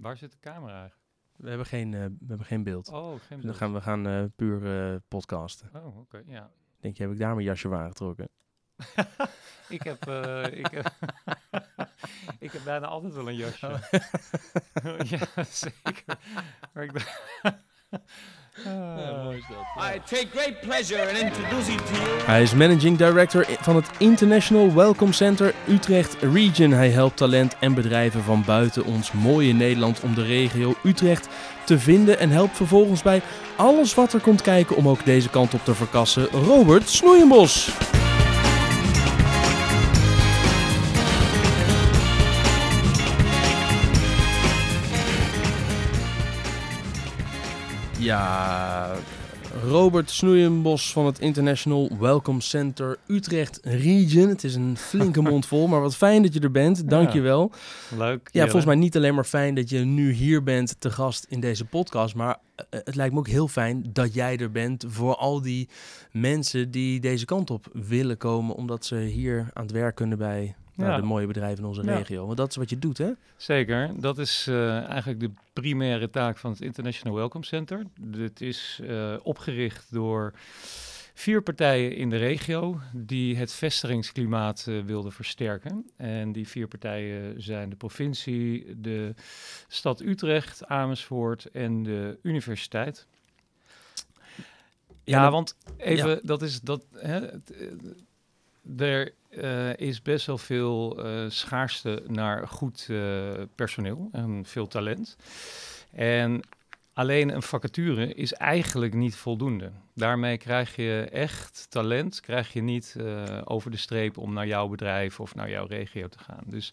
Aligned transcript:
Waar 0.00 0.16
zit 0.16 0.32
de 0.32 0.38
camera 0.40 0.72
eigenlijk? 0.80 1.08
We 1.36 1.48
hebben 1.48 1.66
geen, 1.66 1.94
eh, 1.94 2.00
we 2.00 2.26
hebben 2.28 2.46
geen 2.46 2.62
beeld. 2.62 2.88
Oh, 2.88 3.08
geen 3.08 3.18
Dus 3.18 3.28
dan 3.28 3.40
beeld. 3.40 3.56
gaan 3.56 3.72
we 3.72 3.80
gaan 3.80 4.06
eh, 4.06 4.24
puur 4.36 4.90
eh, 4.92 4.96
podcasten. 5.08 5.70
Oh, 5.74 5.98
oké, 5.98 6.22
ja. 6.26 6.50
Denk 6.80 6.96
je, 6.96 7.02
heb 7.02 7.12
ik 7.12 7.18
daar 7.18 7.34
mijn 7.34 7.46
jasje 7.46 7.68
voor 7.68 7.76
aangetrokken? 7.76 8.28
ik 9.68 9.82
heb, 9.82 10.06
ik 10.52 10.70
heb, 10.70 10.92
ik 12.46 12.52
heb 12.52 12.64
bijna 12.64 12.86
altijd 12.86 13.14
wel 13.14 13.28
een 13.28 13.36
jasje. 13.36 13.66
ja, 15.16 15.44
zeker. 15.44 16.18
Maar 16.72 16.84
ik 16.84 16.92
Ah. 18.66 19.34
is 19.34 19.44
dat. 19.48 19.94
I 19.94 20.00
take 20.04 20.26
great 20.34 20.60
pleasure 20.60 21.10
in 21.10 21.26
introducing 21.26 21.78
to 21.78 21.94
you 21.94 22.22
Hij 22.24 22.42
is 22.42 22.54
managing 22.54 22.98
director 22.98 23.46
van 23.60 23.76
het 23.76 23.86
International 23.98 24.74
Welcome 24.74 25.12
Center 25.12 25.54
Utrecht 25.68 26.16
Region. 26.20 26.70
Hij 26.70 26.90
helpt 26.90 27.16
talent 27.16 27.56
en 27.60 27.74
bedrijven 27.74 28.22
van 28.22 28.42
buiten 28.46 28.84
ons 28.84 29.12
mooie 29.12 29.52
Nederland 29.52 30.00
om 30.00 30.14
de 30.14 30.24
regio 30.24 30.74
Utrecht 30.84 31.28
te 31.64 31.78
vinden 31.78 32.18
en 32.18 32.30
helpt 32.30 32.56
vervolgens 32.56 33.02
bij 33.02 33.22
alles 33.56 33.94
wat 33.94 34.12
er 34.12 34.20
komt 34.20 34.42
kijken 34.42 34.76
om 34.76 34.88
ook 34.88 35.04
deze 35.04 35.28
kant 35.28 35.54
op 35.54 35.64
te 35.64 35.74
verkassen. 35.74 36.26
Robert 36.26 36.88
Snoeienbos. 36.88 37.70
Ja, 48.10 48.94
Robert 49.64 50.10
Snoeienbos 50.10 50.92
van 50.92 51.06
het 51.06 51.18
International 51.18 51.90
Welcome 51.98 52.40
Center 52.40 52.98
Utrecht 53.06 53.60
Region. 53.62 54.28
Het 54.28 54.44
is 54.44 54.54
een 54.54 54.76
flinke 54.76 55.20
mond 55.30 55.46
vol, 55.46 55.66
maar 55.66 55.80
wat 55.80 55.96
fijn 55.96 56.22
dat 56.22 56.34
je 56.34 56.40
er 56.40 56.50
bent. 56.50 56.88
Dank 56.88 57.10
je 57.10 57.20
wel. 57.20 57.52
Leuk. 57.96 58.28
Ja, 58.32 58.42
volgens 58.42 58.64
mij 58.64 58.74
niet 58.74 58.96
alleen 58.96 59.14
maar 59.14 59.24
fijn 59.24 59.54
dat 59.54 59.68
je 59.68 59.78
nu 59.78 60.12
hier 60.12 60.42
bent 60.42 60.76
te 60.78 60.90
gast 60.90 61.26
in 61.28 61.40
deze 61.40 61.64
podcast, 61.64 62.14
maar 62.14 62.38
eh, 62.54 62.64
het 62.84 62.94
lijkt 62.94 63.12
me 63.12 63.18
ook 63.18 63.28
heel 63.28 63.48
fijn 63.48 63.90
dat 63.92 64.14
jij 64.14 64.36
er 64.36 64.50
bent 64.50 64.84
voor 64.88 65.16
al 65.16 65.40
die 65.40 65.68
mensen 66.12 66.70
die 66.70 67.00
deze 67.00 67.24
kant 67.24 67.50
op 67.50 67.66
willen 67.72 68.16
komen, 68.16 68.54
omdat 68.54 68.84
ze 68.84 68.96
hier 68.96 69.50
aan 69.52 69.62
het 69.62 69.72
werk 69.72 69.94
kunnen 69.94 70.18
bij 70.18 70.54
nou, 70.74 70.90
Ja. 70.90 70.96
de 70.96 71.02
mooie 71.02 71.26
bedrijven 71.26 71.58
in 71.58 71.64
onze 71.68 71.82
regio. 71.82 72.24
Want 72.26 72.36
dat 72.36 72.50
is 72.50 72.56
wat 72.56 72.70
je 72.70 72.78
doet, 72.78 72.98
hè? 72.98 73.10
Zeker, 73.36 74.00
dat 74.00 74.18
is 74.18 74.46
eh, 74.48 74.84
eigenlijk 74.84 75.20
de 75.20 75.30
primaire 75.52 76.10
taak 76.10 76.38
van 76.38 76.50
het 76.50 76.60
International 76.60 77.16
Welcome 77.16 77.44
Center. 77.44 77.82
Dit 78.00 78.40
is 78.40 78.80
eh, 78.86 79.14
opgericht 79.22 79.86
door 79.92 80.32
vier 81.14 81.42
partijen 81.42 81.96
in 81.96 82.10
de 82.10 82.16
regio 82.16 82.80
die 82.92 83.36
het 83.36 83.52
vestigingsklimaat 83.52 84.66
eh, 84.68 84.80
wilden 84.80 85.12
versterken. 85.12 85.90
En 85.96 86.32
die 86.32 86.48
vier 86.48 86.68
partijen 86.68 87.42
zijn 87.42 87.70
de 87.70 87.76
provincie, 87.76 88.80
de 88.80 89.14
stad 89.68 90.00
Utrecht, 90.00 90.66
Amersfoort 90.66 91.44
en 91.44 91.82
de 91.82 92.18
universiteit. 92.22 93.06
Ja, 95.04 95.30
want 95.30 95.56
even, 95.76 96.20
dat 96.22 96.42
is 96.42 96.60
dat. 96.60 96.86
Hè, 96.92 97.28
er 98.76 99.14
eh, 99.30 99.76
is 99.76 100.02
best 100.02 100.26
wel 100.26 100.38
veel 100.38 101.04
eh, 101.04 101.24
schaarste 101.28 102.02
naar 102.06 102.48
goed 102.48 102.86
eh, 102.90 102.96
personeel 103.54 104.08
en 104.12 104.44
veel 104.46 104.66
talent. 104.66 105.16
En 105.92 106.40
alleen 106.92 107.34
een 107.34 107.42
vacature 107.42 108.14
is 108.14 108.32
eigenlijk 108.32 108.94
niet 108.94 109.16
voldoende. 109.16 109.70
Daarmee 109.94 110.36
krijg 110.38 110.76
je 110.76 111.08
echt 111.12 111.66
talent, 111.68 112.20
krijg 112.20 112.52
je 112.52 112.62
niet 112.62 112.96
over 113.44 113.70
de 113.70 113.76
streep 113.76 114.18
om 114.18 114.32
naar 114.32 114.46
jouw 114.46 114.68
bedrijf 114.68 115.20
of 115.20 115.34
naar 115.34 115.50
jouw 115.50 115.66
regio 115.66 116.08
te 116.08 116.18
gaan. 116.18 116.44
Dus 116.46 116.70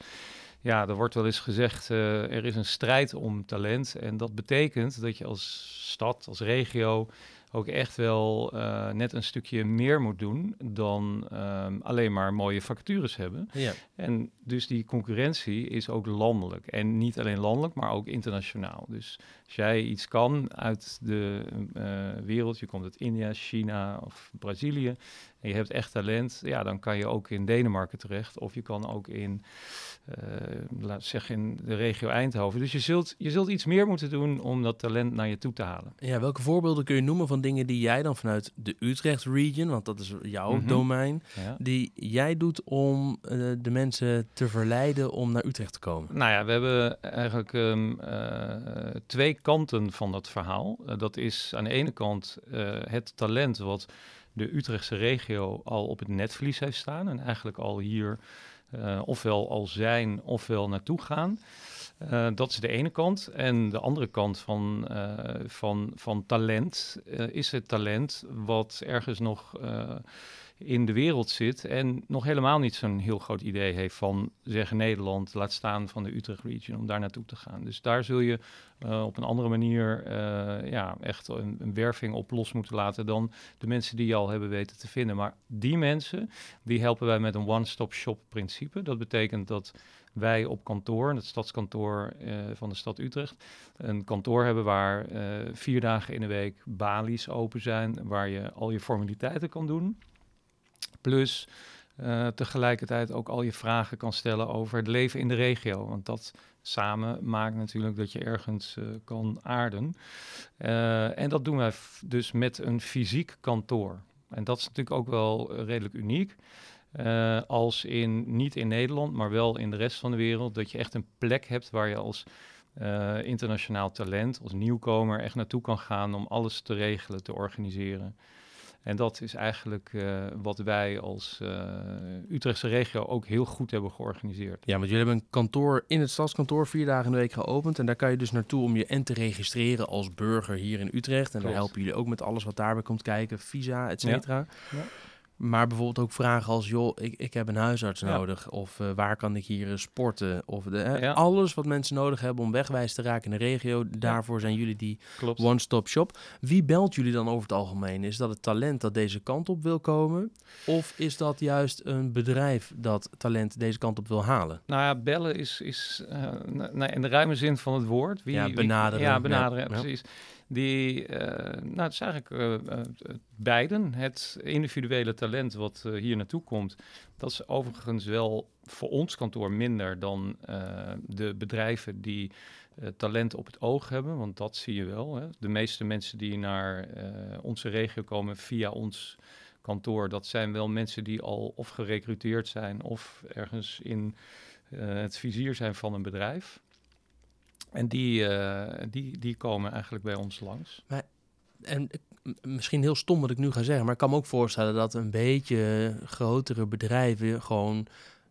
ja, 0.61 0.87
er 0.87 0.95
wordt 0.95 1.13
wel 1.13 1.25
eens 1.25 1.39
gezegd, 1.39 1.89
er 1.89 2.45
is 2.45 2.55
een 2.55 2.65
strijd 2.65 3.13
om 3.13 3.45
talent. 3.45 3.95
En 3.95 4.17
dat 4.17 4.35
betekent 4.35 5.01
dat 5.01 5.17
je 5.17 5.25
als 5.25 5.86
stad, 5.97 6.25
als 6.27 6.39
regio 6.39 7.07
ook 7.51 7.67
echt 7.67 7.95
wel 7.95 8.51
eh, 8.53 8.91
net 8.91 9.13
een 9.13 9.23
stukje 9.23 9.65
meer 9.65 10.01
moet 10.01 10.19
doen 10.19 10.55
dan 10.63 11.27
ehm, 11.29 11.77
alleen 11.81 12.13
maar 12.13 12.33
mooie 12.33 12.61
vacatures 12.61 13.15
hebben. 13.15 13.49
Ja. 13.53 13.73
En 13.95 14.31
dus 14.43 14.67
die 14.67 14.85
concurrentie 14.85 15.67
is 15.67 15.89
ook 15.89 16.05
landelijk. 16.05 16.67
En 16.67 16.97
niet 16.97 17.19
alleen 17.19 17.39
landelijk, 17.39 17.73
maar 17.73 17.91
ook 17.91 18.07
internationaal. 18.07 18.85
Dus 18.87 19.19
als 19.45 19.55
jij 19.55 19.81
iets 19.81 20.07
kan 20.07 20.53
uit 20.55 20.97
de 21.01 21.45
eh, 21.73 22.23
wereld, 22.25 22.59
je 22.59 22.65
komt 22.65 22.83
uit 22.83 22.95
India, 22.95 23.33
China 23.33 23.97
of 24.03 24.31
Brazilië, 24.39 24.95
en 25.39 25.49
je 25.49 25.55
hebt 25.55 25.71
echt 25.71 25.91
talent, 25.91 26.41
ja, 26.43 26.63
dan 26.63 26.79
kan 26.79 26.97
je 26.97 27.07
ook 27.07 27.29
in 27.29 27.45
Denemarken 27.45 27.97
terecht. 27.97 28.39
Of 28.39 28.53
je 28.53 28.61
kan 28.61 28.87
ook 28.87 29.07
in, 29.07 29.43
eh 30.05 30.15
laat 30.79 31.03
zeggen, 31.03 31.35
in 31.35 31.59
de 31.63 31.75
regio 31.75 32.09
Eindhoven. 32.09 32.59
Dus 32.59 32.71
je 32.71 32.79
zult, 32.79 33.15
je 33.17 33.31
zult 33.31 33.47
iets 33.47 33.65
meer 33.65 33.87
moeten 33.87 34.09
doen 34.09 34.39
om 34.39 34.63
dat 34.63 34.79
talent 34.79 35.13
naar 35.13 35.27
je 35.27 35.37
toe 35.37 35.53
te 35.53 35.63
halen. 35.63 35.86
Ja, 35.97 36.19
welke 36.19 36.41
voorbeelden 36.41 36.83
kun 36.83 36.95
je 36.95 37.01
noemen 37.01 37.27
van 37.27 37.41
dingen 37.41 37.67
die 37.67 37.79
jij 37.79 38.03
dan 38.03 38.15
vanuit 38.15 38.51
de 38.55 38.75
Utrecht 38.79 39.23
region, 39.23 39.69
want 39.69 39.85
dat 39.85 39.99
is 39.99 40.13
jouw 40.21 40.51
Mhm. 40.55 40.67
domein, 40.67 41.23
Ja. 41.35 41.55
die 41.59 41.91
jij 41.95 42.37
doet 42.37 42.61
om 42.63 43.17
eh, 43.21 43.37
de 43.57 43.71
mensen 43.71 44.27
te 44.33 44.47
verleiden 44.47 45.11
om 45.11 45.31
naar 45.31 45.45
Utrecht 45.45 45.73
te 45.73 45.79
komen? 45.79 46.17
Nou 46.17 46.31
ja, 46.31 46.45
we 46.45 46.51
hebben 46.51 47.01
eigenlijk 47.01 47.53
ehm, 47.53 47.99
eh, 47.99 48.55
twee 49.05 49.33
kanten 49.33 49.91
van 49.91 50.11
dat 50.11 50.29
verhaal. 50.29 50.77
Eh, 50.85 50.97
dat 50.97 51.17
is 51.17 51.51
aan 51.55 51.63
de 51.63 51.69
ene 51.69 51.91
kant 51.91 52.37
het 52.89 53.11
talent 53.17 53.57
wat 53.57 53.85
de 54.33 54.55
Utrechtse 54.55 54.95
regio 54.95 55.61
al 55.63 55.87
op 55.87 55.99
het 55.99 56.07
netvlies 56.07 56.59
heeft 56.59 56.77
staan. 56.77 57.09
En 57.09 57.19
eigenlijk 57.19 57.57
al 57.57 57.79
hier 57.79 58.19
ofwel 59.05 59.49
al 59.49 59.67
zijn 59.67 60.21
ofwel 60.23 60.69
naartoe 60.69 61.01
gaan. 61.01 61.39
Eh, 61.97 62.27
dat 62.35 62.49
is 62.49 62.59
de 62.59 62.67
ene 62.67 62.89
kant. 62.89 63.27
En 63.27 63.69
de 63.69 63.79
andere 63.79 64.07
kant 64.07 64.39
van, 64.39 64.87
eh, 64.87 65.35
van, 65.45 65.91
van 65.95 66.25
talent 66.25 66.97
eh, 67.05 67.27
is 67.29 67.51
het 67.51 67.67
talent 67.67 68.23
wat 68.29 68.81
ergens 68.85 69.19
nog 69.19 69.51
in 70.57 70.85
de 70.85 70.93
wereld 70.93 71.29
zit 71.29 71.65
en 71.65 72.03
nog 72.07 72.23
helemaal 72.23 72.59
niet 72.59 72.75
zo'n 72.75 72.99
heel 72.99 73.19
groot 73.19 73.41
idee 73.41 73.73
heeft 73.73 73.95
van 73.95 74.31
zeggen 74.43 74.77
Nederland, 74.77 75.33
laat 75.33 75.51
staan 75.51 75.89
van 75.89 76.03
de 76.03 76.15
Utrecht 76.15 76.43
region 76.43 76.77
om 76.77 76.85
daar 76.85 76.99
naartoe 76.99 77.25
te 77.25 77.35
gaan. 77.35 77.63
Dus 77.63 77.81
daar 77.81 78.03
zul 78.03 78.19
je 78.19 78.39
eh, 78.79 79.03
op 79.03 79.17
een 79.17 79.23
andere 79.23 79.49
manier 79.49 80.03
eh, 80.03 80.71
ja, 80.71 80.97
echt 81.01 81.27
een, 81.27 81.73
werving 81.73 82.13
op 82.13 82.31
los 82.31 82.51
moeten 82.51 82.75
laten 82.75 83.05
dan 83.05 83.31
de 83.57 83.67
mensen 83.67 83.97
die 83.97 84.07
je 84.07 84.15
al 84.15 84.29
hebben 84.29 84.49
weten 84.49 84.77
te 84.77 84.87
vinden. 84.87 85.15
Maar 85.15 85.35
die 85.47 85.77
mensen, 85.77 86.29
die 86.63 86.81
helpen 86.81 87.07
wij 87.07 87.19
met 87.19 87.35
een 87.35 87.47
one-stop 87.47 87.93
shop 87.93 88.19
principe. 88.29 88.81
Dat 88.81 88.97
betekent 88.97 89.47
dat 89.47 89.73
wij 90.13 90.45
op 90.45 90.63
kantoor, 90.63 91.13
het 91.13 91.25
stadskantoor 91.25 92.13
eh, 92.19 92.35
van 92.53 92.69
de 92.69 92.75
stad 92.75 92.99
Utrecht, 92.99 93.43
een 93.77 94.03
kantoor 94.03 94.45
hebben 94.45 94.63
waar 94.63 95.05
vier 95.53 95.81
dagen 95.81 96.13
in 96.13 96.21
de 96.21 96.27
week 96.27 96.61
balies 96.65 97.29
open 97.29 97.61
zijn, 97.61 97.99
waar 98.03 98.29
je 98.29 98.51
al 98.51 98.71
je 98.71 98.79
formaliteiten 98.79 99.49
kan 99.49 99.67
doen. 99.67 99.97
Plus 101.07 101.47
eh, 101.95 102.27
tegelijkertijd 102.27 103.11
ook 103.11 103.29
al 103.29 103.41
je 103.41 103.51
vragen 103.51 103.97
kan 103.97 104.13
stellen 104.13 104.47
over 104.47 104.77
het 104.77 104.87
leven 104.87 105.19
in 105.19 105.27
de 105.27 105.35
regio. 105.35 105.87
Want 105.87 106.05
dat 106.05 106.33
samen 106.61 107.29
maakt 107.29 107.55
natuurlijk 107.55 107.95
dat 107.95 108.11
je 108.11 108.19
ergens 108.19 108.75
eh, 108.77 108.83
kan 109.03 109.39
aarden. 109.41 109.95
Eh, 110.57 111.19
en 111.19 111.29
dat 111.29 111.45
doen 111.45 111.57
wij 111.57 111.71
dus 112.05 112.31
met 112.31 112.57
een 112.57 112.81
fysiek 112.81 113.37
kantoor. 113.39 113.99
En 114.29 114.43
dat 114.43 114.57
is 114.57 114.63
natuurlijk 114.63 114.95
ook 114.95 115.07
wel 115.07 115.55
redelijk 115.55 115.93
uniek. 115.93 116.35
Als 117.47 117.85
in, 117.85 118.35
niet 118.35 118.55
in 118.55 118.67
Nederland, 118.67 119.13
maar 119.13 119.29
wel 119.29 119.57
in 119.57 119.71
de 119.71 119.77
rest 119.77 119.99
van 119.99 120.11
de 120.11 120.17
wereld, 120.17 120.55
dat 120.55 120.71
je 120.71 120.77
echt 120.77 120.93
een 120.93 121.07
plek 121.17 121.45
hebt 121.45 121.69
waar 121.69 121.87
je 121.87 121.95
als 121.95 122.23
internationaal 123.23 123.91
talent, 123.91 124.39
als 124.43 124.53
nieuwkomer, 124.53 125.19
echt 125.19 125.35
naartoe 125.35 125.61
kan 125.61 125.79
gaan 125.79 126.13
om 126.13 126.25
alles 126.27 126.61
te 126.61 126.73
regelen, 126.73 127.23
te 127.23 127.33
organiseren. 127.33 128.15
En 128.87 128.95
dat 128.95 129.21
is 129.21 129.33
eigenlijk 129.33 129.89
eh, 129.93 130.25
wat 130.41 130.57
wij 130.57 130.99
als 130.99 131.39
eh, 131.41 132.29
Utrechtse 132.29 132.67
regio 132.67 133.05
ook 133.05 133.25
heel 133.25 133.45
goed 133.45 133.71
hebben 133.71 133.91
georganiseerd. 133.91 134.63
Ja, 134.65 134.77
want 134.77 134.89
jullie 134.89 135.05
hebben 135.05 135.15
een 135.15 135.29
kantoor 135.29 135.83
in 135.87 135.99
het 135.99 136.09
stadskantoor 136.09 136.67
vier 136.67 136.85
dagen 136.85 137.05
in 137.05 137.11
de 137.11 137.17
week 137.17 137.31
geopend. 137.31 137.79
En 137.79 137.85
daar 137.85 137.95
kan 137.95 138.11
je 138.11 138.17
dus 138.17 138.31
naartoe 138.31 138.63
om 138.63 138.75
je 138.75 138.85
en 138.85 139.03
te 139.03 139.13
registreren 139.13 139.87
als 139.87 140.13
burger 140.13 140.55
hier 140.55 140.79
in 140.79 140.89
Utrecht. 140.93 141.35
En 141.35 141.41
daar 141.41 141.53
helpen 141.53 141.79
jullie 141.79 141.95
ook 141.95 142.07
met 142.07 142.21
alles 142.21 142.43
wat 142.43 142.55
daarbij 142.55 142.83
komt 142.83 143.01
kijken, 143.01 143.39
visa, 143.39 143.89
et 143.89 144.01
cetera. 144.01 144.45
Ja. 144.71 144.83
Maar 145.37 145.67
bijvoorbeeld 145.67 145.99
ook 146.05 146.11
vragen 146.11 146.53
als, 146.53 146.67
joh, 146.67 146.91
ik, 147.01 147.13
ik 147.17 147.33
heb 147.33 147.47
een 147.47 147.55
huisarts 147.55 147.99
Ja. 148.01 148.17
nodig. 148.17 148.49
Of 148.49 148.79
eh, 148.79 148.87
waar 148.95 149.15
kan 149.15 149.35
ik 149.35 149.45
hier 149.45 149.71
eh, 149.71 149.75
sporten? 149.77 150.41
Of 150.45 150.63
de, 150.63 150.97
Ja. 151.01 151.11
alles 151.11 151.53
wat 151.53 151.65
mensen 151.65 151.95
nodig 151.95 152.21
hebben 152.21 152.45
om 152.45 152.51
wegwijs 152.51 152.93
te 152.93 153.01
raken 153.01 153.31
in 153.31 153.37
de 153.37 153.43
regio. 153.45 153.83
Daarvoor 153.97 154.39
zijn 154.39 154.53
jullie 154.55 154.75
die 154.75 154.99
one-stop 155.35 155.87
shop. 155.87 156.17
Wie 156.41 156.63
belt 156.63 156.95
jullie 156.95 157.11
dan 157.11 157.27
over 157.27 157.41
het 157.41 157.51
algemeen? 157.51 158.03
Is 158.03 158.17
dat 158.17 158.29
het 158.29 158.41
talent 158.41 158.81
dat 158.81 158.93
deze 158.93 159.19
kant 159.19 159.49
op 159.49 159.63
wil 159.63 159.79
komen? 159.79 160.31
Of 160.65 160.93
is 160.97 161.17
dat 161.17 161.39
juist 161.39 161.81
een 161.83 162.11
bedrijf 162.11 162.71
dat 162.75 163.09
talent 163.17 163.59
deze 163.59 163.77
kant 163.77 163.99
op 163.99 164.07
wil 164.07 164.23
halen? 164.25 164.61
Nou 164.65 164.81
ja, 164.81 164.95
bellen 164.95 165.35
is, 165.35 165.61
is 165.61 166.03
eh, 166.09 166.21
nou, 166.51 166.91
in 166.93 167.01
de 167.01 167.07
ruime 167.07 167.35
zin 167.35 167.57
van 167.57 167.73
het 167.73 167.85
woord. 167.85 168.23
Wie, 168.23 168.35
Ja, 168.35 168.45
wie- 168.45 168.53
benaderen. 168.53 169.05
ja, 169.05 169.19
benaderen, 169.19 169.67
precies. 169.67 170.01
Die, 170.47 171.05
eh, 171.05 171.61
nou, 171.61 171.81
het 171.81 171.91
is 171.91 171.99
eigenlijk 171.99 172.31
eh, 172.31 172.81
beiden. 173.35 173.93
Het 173.93 174.39
individuele 174.43 175.13
talent 175.13 175.53
wat 175.53 175.89
hier 175.99 176.15
naartoe 176.15 176.43
komt, 176.43 176.75
dat 177.17 177.31
is 177.31 177.47
overigens 177.47 178.05
wel 178.05 178.49
voor 178.63 178.89
ons 178.89 179.15
kantoor 179.15 179.51
minder 179.51 179.99
dan 179.99 180.37
de 181.05 181.33
bedrijven 181.35 182.01
die 182.01 182.31
talent 182.97 183.35
op 183.35 183.45
het 183.45 183.61
oog 183.61 183.89
hebben, 183.89 184.17
want 184.17 184.37
dat 184.37 184.55
zie 184.55 184.73
je 184.73 184.85
wel. 184.85 185.15
Hè. 185.15 185.27
De 185.39 185.47
meeste 185.47 185.83
mensen 185.83 186.17
die 186.17 186.37
naar 186.37 186.87
onze 187.41 187.69
regio 187.69 188.03
komen 188.03 188.37
via 188.37 188.69
ons 188.69 189.17
kantoor, 189.61 190.09
dat 190.09 190.25
zijn 190.25 190.53
wel 190.53 190.67
mensen 190.67 191.03
die 191.03 191.21
al 191.21 191.53
of 191.55 191.69
gerecruiteerd 191.69 192.47
zijn 192.47 192.83
of 192.83 193.23
ergens 193.33 193.79
in 193.83 194.15
het 194.75 195.17
vizier 195.17 195.55
zijn 195.55 195.75
van 195.75 195.93
een 195.93 196.01
bedrijf. 196.01 196.61
En 197.77 197.87
die, 197.87 198.27
eh, 198.27 198.83
die, 198.89 199.17
die 199.19 199.35
komen 199.35 199.71
eigenlijk 199.71 200.03
bij 200.03 200.15
ons 200.15 200.39
langs. 200.39 200.83
En 201.61 201.87
ik- 201.91 202.01
m- 202.23 202.49
misschien 202.53 202.81
heel 202.81 202.95
stom 202.95 203.21
wat 203.21 203.29
ik 203.31 203.37
nu 203.37 203.51
ga 203.51 203.63
zeggen, 203.63 203.83
maar 203.83 203.93
ik 203.93 203.99
kan 203.99 204.09
me 204.09 204.15
ook 204.15 204.25
voorstellen 204.25 204.73
dat 204.73 204.93
een 204.93 205.09
beetje 205.11 205.93
grotere 206.05 206.65
bedrijven 206.65 207.41
gewoon, 207.41 207.85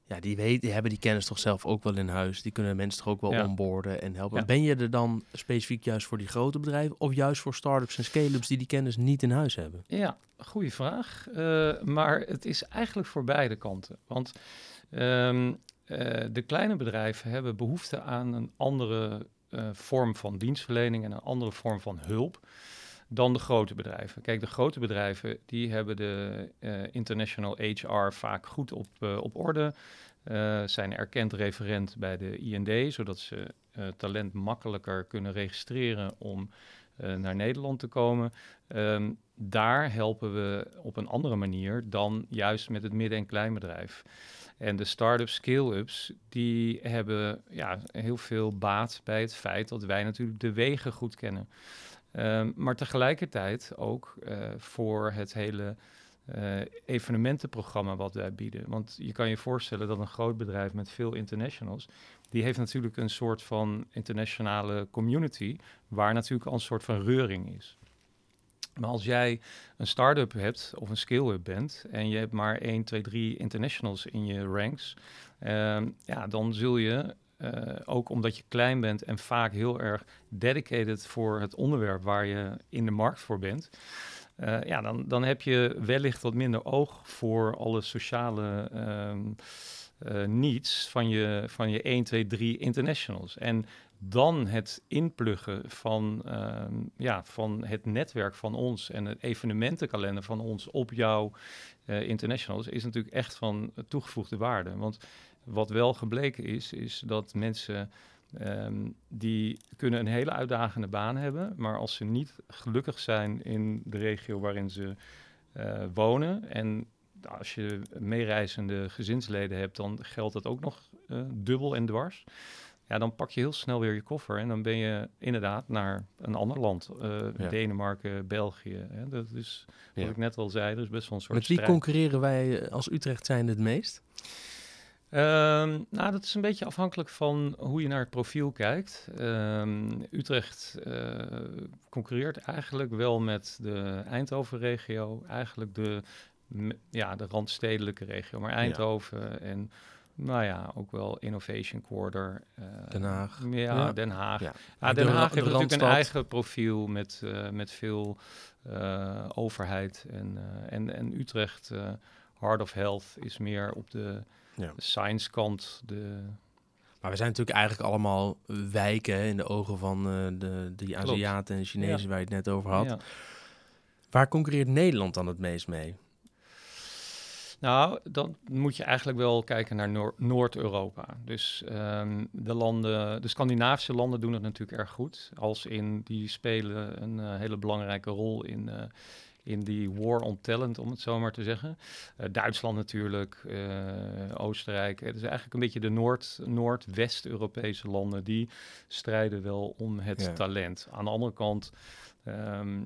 ja, 0.06 0.20
die, 0.20 0.36
weten, 0.36 0.60
die 0.60 0.72
hebben 0.72 0.90
die 0.90 1.00
kennis 1.00 1.26
toch 1.26 1.38
zelf 1.38 1.66
ook 1.66 1.82
wel 1.84 1.96
in 1.96 2.08
huis. 2.08 2.42
Die 2.42 2.52
kunnen 2.52 2.76
mensen 2.76 3.02
toch 3.04 3.12
ook 3.12 3.20
wel 3.20 3.32
Ja. 3.32 3.44
onboorden 3.46 4.02
en 4.02 4.14
helpen. 4.14 4.38
Ja. 4.38 4.44
Ben 4.44 4.62
je 4.62 4.74
er 4.76 4.90
dan 4.90 5.24
specifiek 5.32 5.84
juist 5.84 6.06
voor 6.06 6.18
die 6.18 6.28
grote 6.28 6.58
bedrijven 6.58 7.00
of 7.00 7.14
juist 7.14 7.40
voor 7.40 7.54
start-ups 7.54 7.98
en 7.98 8.04
scale-ups 8.04 8.46
die 8.48 8.58
die 8.58 8.66
kennis 8.66 8.96
niet 8.96 9.22
in 9.22 9.30
huis 9.30 9.54
hebben? 9.54 9.84
Ja, 9.86 10.16
goede 10.38 10.70
vraag. 10.70 11.28
Eh, 11.34 11.82
maar 11.82 12.20
het 12.20 12.44
is 12.44 12.62
eigenlijk 12.62 13.08
voor 13.08 13.24
beide 13.24 13.56
kanten. 13.56 13.98
Want 14.06 14.32
ehm, 14.90 15.52
eh, 15.84 16.24
de 16.32 16.42
kleine 16.42 16.76
bedrijven 16.76 17.30
hebben 17.30 17.56
behoefte 17.56 18.00
aan 18.00 18.32
een 18.32 18.52
andere 18.56 19.26
eh, 19.48 19.68
vorm 19.72 20.16
van 20.16 20.38
dienstverlening 20.38 21.04
en 21.04 21.12
een 21.12 21.18
andere 21.18 21.52
vorm 21.52 21.80
van 21.80 21.98
hulp 21.98 22.40
dan 23.08 23.32
de 23.32 23.38
grote 23.38 23.74
bedrijven. 23.74 24.22
Kijk, 24.22 24.40
de 24.40 24.46
grote 24.46 24.80
bedrijven 24.80 25.38
die 25.46 25.72
hebben 25.72 25.96
de 25.96 26.48
eh, 26.58 26.94
international 26.94 27.56
HR 27.56 28.12
vaak 28.12 28.46
goed 28.46 28.72
op, 28.72 28.86
eh, 28.98 29.16
op 29.16 29.36
orde. 29.36 29.74
zijn 30.66 30.96
erkend 30.96 31.32
referent 31.32 31.96
bij 31.98 32.16
de 32.16 32.38
IND, 32.38 32.94
zodat 32.94 33.18
ze 33.18 33.54
talent 33.96 34.32
makkelijker 34.32 35.04
kunnen 35.04 35.32
registreren 35.32 36.14
om 36.18 36.50
naar 36.96 37.34
Nederland 37.34 37.78
te 37.78 37.86
komen. 37.86 38.32
Ehm, 38.66 39.10
daar 39.34 39.92
helpen 39.92 40.34
we 40.34 40.68
op 40.82 40.96
een 40.96 41.08
andere 41.08 41.36
manier 41.36 41.84
dan 41.84 42.26
juist 42.30 42.70
met 42.70 42.82
het 42.82 42.92
midden- 42.92 43.18
en 43.18 43.26
kleinbedrijf. 43.26 44.02
En 44.58 44.76
de 44.76 44.84
start-ups, 44.84 45.34
scale-ups, 45.34 46.12
die 46.28 46.80
hebben 46.82 47.42
ja, 47.50 47.78
heel 47.90 48.16
veel 48.16 48.58
baat 48.58 49.00
bij 49.04 49.20
het 49.20 49.34
feit 49.34 49.68
dat 49.68 49.84
wij 49.84 50.04
natuurlijk 50.04 50.40
de 50.40 50.52
wegen 50.52 50.92
goed 50.92 51.14
kennen. 51.14 51.48
Ehm, 52.10 52.52
maar 52.54 52.76
tegelijkertijd 52.76 53.72
ook 53.76 54.16
eh, 54.24 54.50
voor 54.56 55.12
het 55.12 55.34
hele 55.34 55.76
eh, 56.26 56.60
evenementenprogramma 56.84 57.96
wat 57.96 58.14
wij 58.14 58.34
bieden. 58.34 58.64
Want 58.68 58.96
je 58.98 59.12
kan 59.12 59.28
je 59.28 59.36
voorstellen 59.36 59.88
dat 59.88 59.98
een 59.98 60.06
groot 60.06 60.36
bedrijf 60.36 60.72
met 60.72 60.90
veel 60.90 61.14
internationals, 61.14 61.88
die 62.30 62.42
heeft 62.42 62.58
natuurlijk 62.58 62.96
een 62.96 63.10
soort 63.10 63.42
van 63.42 63.86
internationale 63.90 64.88
community, 64.90 65.56
waar 65.88 66.14
natuurlijk 66.14 66.46
al 66.48 66.52
een 66.52 66.60
soort 66.60 66.84
van 66.84 67.02
reuring 67.02 67.56
is. 67.56 67.78
Maar 68.80 68.90
als 68.90 69.04
jij 69.04 69.40
een 69.76 69.86
start-up 69.86 70.32
hebt 70.32 70.72
of 70.78 70.88
een 70.88 70.96
scale-up 70.96 71.44
bent 71.44 71.84
en 71.90 72.08
je 72.08 72.18
hebt 72.18 72.32
maar 72.32 72.58
1, 72.58 72.84
2, 72.84 73.00
3 73.00 73.36
internationals 73.36 74.06
in 74.06 74.26
je 74.26 74.44
ranks, 74.44 74.96
ehm, 75.38 75.88
ja, 76.04 76.26
dan 76.26 76.54
zul 76.54 76.76
je, 76.76 77.14
eh, 77.36 77.76
ook 77.84 78.08
omdat 78.08 78.36
je 78.36 78.42
klein 78.48 78.80
bent 78.80 79.02
en 79.02 79.18
vaak 79.18 79.52
heel 79.52 79.80
erg 79.80 80.04
dedicated 80.28 81.06
voor 81.06 81.40
het 81.40 81.54
onderwerp 81.54 82.02
waar 82.02 82.26
je 82.26 82.56
in 82.68 82.84
de 82.84 82.90
markt 82.90 83.20
voor 83.20 83.38
bent, 83.38 83.70
eh, 84.36 84.62
ja, 84.62 84.80
dan, 84.80 85.04
dan 85.08 85.24
heb 85.24 85.42
je 85.42 85.76
wellicht 85.80 86.22
wat 86.22 86.34
minder 86.34 86.64
oog 86.64 87.00
voor 87.08 87.56
alle 87.56 87.80
sociale 87.80 88.68
ehm, 88.72 89.20
eh, 89.98 90.24
needs 90.24 90.88
van 90.88 91.08
je, 91.08 91.44
van 91.46 91.70
je 91.70 91.88
1, 91.88 92.04
2, 92.04 92.26
3 92.26 92.58
internationals. 92.58 93.38
En 93.38 93.66
dan 93.98 94.46
het 94.46 94.82
inpluggen 94.88 95.62
van, 95.70 96.22
ehm, 96.24 96.74
ja, 96.96 97.24
van 97.24 97.64
het 97.64 97.86
netwerk 97.86 98.34
van 98.34 98.54
ons 98.54 98.90
en 98.90 99.04
het 99.04 99.22
evenementenkalender 99.22 100.22
van 100.22 100.40
ons 100.40 100.70
op 100.70 100.92
jouw 100.92 101.32
eh, 101.84 102.08
internationals 102.08 102.68
is 102.68 102.84
natuurlijk 102.84 103.14
echt 103.14 103.36
van 103.36 103.72
toegevoegde 103.88 104.36
waarde. 104.36 104.76
Want 104.76 104.98
wat 105.44 105.70
wel 105.70 105.94
gebleken 105.94 106.44
is, 106.44 106.72
is 106.72 107.02
dat 107.06 107.34
mensen 107.34 107.90
ehm, 108.38 108.88
die 109.08 109.60
kunnen 109.76 110.00
een 110.00 110.06
hele 110.06 110.30
uitdagende 110.30 110.88
baan 110.88 111.16
hebben, 111.16 111.52
maar 111.56 111.78
als 111.78 111.94
ze 111.94 112.04
niet 112.04 112.34
gelukkig 112.48 112.98
zijn 112.98 113.42
in 113.42 113.82
de 113.84 113.98
regio 113.98 114.40
waarin 114.40 114.70
ze 114.70 114.94
eh, 115.52 115.84
wonen 115.94 116.50
en 116.50 116.86
als 117.28 117.54
je 117.54 117.82
meereizende 117.98 118.88
gezinsleden 118.88 119.58
hebt, 119.58 119.76
dan 119.76 119.98
geldt 120.02 120.32
dat 120.32 120.46
ook 120.46 120.60
nog 120.60 120.90
eh, 121.08 121.20
dubbel 121.32 121.76
en 121.76 121.86
dwars. 121.86 122.24
Ja, 122.88 122.98
dan 122.98 123.14
pak 123.14 123.30
je 123.30 123.40
heel 123.40 123.52
snel 123.52 123.80
weer 123.80 123.94
je 123.94 124.02
koffer 124.02 124.38
en 124.38 124.48
dan 124.48 124.62
ben 124.62 124.76
je 124.76 125.08
inderdaad 125.18 125.68
naar 125.68 126.06
een 126.18 126.34
ander 126.34 126.58
land. 126.60 126.88
eh, 127.00 127.18
Ja. 127.36 127.48
Denemarken, 127.48 128.26
België. 128.26 128.86
Hè? 128.90 129.08
Dat 129.08 129.30
is, 129.32 129.64
wat 129.94 130.04
Ja. 130.04 130.10
ik 130.10 130.16
net 130.16 130.36
al 130.36 130.50
zei, 130.50 130.80
is 130.80 130.88
best 130.88 131.08
wel 131.08 131.18
een 131.18 131.24
soort 131.24 131.38
Met 131.38 131.46
wie 131.48 131.56
strijd. 131.58 131.72
concurreren 131.72 132.20
wij 132.20 132.60
eh, 132.60 132.72
als 132.72 132.90
Utrecht 132.90 133.26
zijn 133.26 133.48
het 133.48 133.58
meest? 133.58 134.02
Ehm, 135.08 135.78
nou, 135.90 136.10
dat 136.10 136.24
is 136.24 136.34
een 136.34 136.40
beetje 136.40 136.64
afhankelijk 136.64 137.08
van 137.08 137.54
hoe 137.58 137.82
je 137.82 137.88
naar 137.88 138.00
het 138.00 138.10
profiel 138.10 138.52
kijkt. 138.52 139.08
Ehm, 139.18 139.90
Utrecht 140.10 140.78
eh, 140.84 141.16
concurreert 141.88 142.36
eigenlijk 142.36 142.90
wel 142.90 143.20
met 143.20 143.58
de 143.62 144.02
Eindhoven-regio, 144.06 145.22
eigenlijk 145.28 145.74
de, 145.74 146.02
ja, 146.90 147.16
de 147.16 147.26
randstedelijke 147.28 148.04
regio. 148.04 148.40
Maar 148.40 148.52
Eindhoven 148.52 149.40
en, 149.40 149.70
nou 150.16 150.44
ja, 150.44 150.70
ook 150.74 150.90
wel 150.90 151.18
Innovation 151.18 151.80
Quarter. 151.82 152.42
eh, 152.54 152.64
Den 152.88 153.02
Haag. 153.02 153.40
Ja, 153.50 153.56
Ja. 153.58 153.92
Den 153.92 154.10
Haag. 154.10 154.40
Ja. 154.40 154.52
Ja, 154.80 154.88
De 154.88 154.94
Den 155.04 155.12
Haag 155.12 155.28
de 155.30 155.34
heeft 155.40 155.52
natuurlijk 155.52 155.82
een 155.82 155.88
eigen 155.88 156.26
profiel 156.28 156.86
met, 156.86 157.20
eh, 157.24 157.50
met 157.50 157.70
veel 157.70 158.16
eh, 158.62 159.24
overheid. 159.34 160.06
En, 160.10 160.36
eh, 160.38 160.72
en, 160.76 160.94
en 160.96 161.20
Utrecht, 161.20 161.70
eh, 161.70 161.88
Heart 162.38 162.60
of 162.60 162.72
Health, 162.72 163.04
is 163.20 163.38
meer 163.38 163.72
op 163.72 163.90
de 163.90 164.22
Ja. 164.54 164.72
de 164.76 164.82
science 164.82 165.30
kant. 165.30 165.82
De, 165.84 166.22
Maar 167.00 167.10
we 167.10 167.16
zijn 167.16 167.28
natuurlijk 167.28 167.56
eigenlijk 167.56 167.88
allemaal 167.88 168.36
wijken 168.70 169.14
hè, 169.14 169.24
in 169.26 169.36
de 169.36 169.44
ogen 169.44 169.78
van 169.78 169.98
eh, 169.98 170.26
de, 170.38 170.72
die. 170.76 170.98
Aziaten 170.98 171.56
en 171.56 171.64
Chinezen 171.64 172.08
waar 172.08 172.18
je 172.18 172.24
het 172.24 172.32
net 172.34 172.48
over 172.48 172.70
had. 172.70 172.84
ja. 172.86 172.98
Waar 174.10 174.28
concurreert 174.28 174.68
Nederland 174.68 175.14
dan 175.14 175.26
het 175.26 175.38
meest 175.38 175.68
mee? 175.68 175.96
Nou, 177.66 177.98
dan 178.10 178.36
moet 178.50 178.76
je 178.76 178.84
eigenlijk 178.84 179.18
wel 179.18 179.42
kijken 179.42 179.76
naar 179.76 179.88
Noor- 179.88 180.14
Noord-Europa. 180.16 181.06
Dus 181.24 181.62
ehm, 181.68 182.24
de 182.30 182.54
landen, 182.54 183.22
de 183.22 183.28
Scandinavische 183.28 183.92
landen 183.92 184.20
doen 184.20 184.32
het 184.32 184.42
natuurlijk 184.42 184.78
erg 184.78 184.90
goed. 184.90 185.30
Als 185.34 185.66
in, 185.66 186.00
die 186.04 186.28
spelen 186.28 187.02
een 187.02 187.20
eh, 187.20 187.36
hele 187.38 187.56
belangrijke 187.56 188.10
rol 188.10 188.44
in, 188.44 188.68
eh, 188.68 188.82
in 189.42 189.60
die 189.60 189.90
war 189.90 190.20
on 190.20 190.40
talent, 190.40 190.78
om 190.78 190.90
het 190.90 191.00
zo 191.00 191.18
maar 191.18 191.32
te 191.32 191.42
zeggen. 191.42 191.78
Eh, 192.16 192.26
Duitsland 192.32 192.76
natuurlijk, 192.76 193.44
Oostenrijk. 194.36 195.00
Het 195.00 195.16
is 195.16 195.22
eigenlijk 195.22 195.54
een 195.54 195.60
beetje 195.60 195.80
de 195.80 195.90
Noord, 195.90 196.38
Noord-West-Europese 196.44 197.88
landen 197.88 198.24
die 198.24 198.48
strijden 198.88 199.42
wel 199.42 199.74
om 199.78 199.98
het 199.98 200.22
Ja. 200.22 200.32
talent. 200.32 200.88
Aan 200.90 201.04
de 201.04 201.10
andere 201.10 201.32
kant. 201.32 201.72
ehm, 202.24 202.82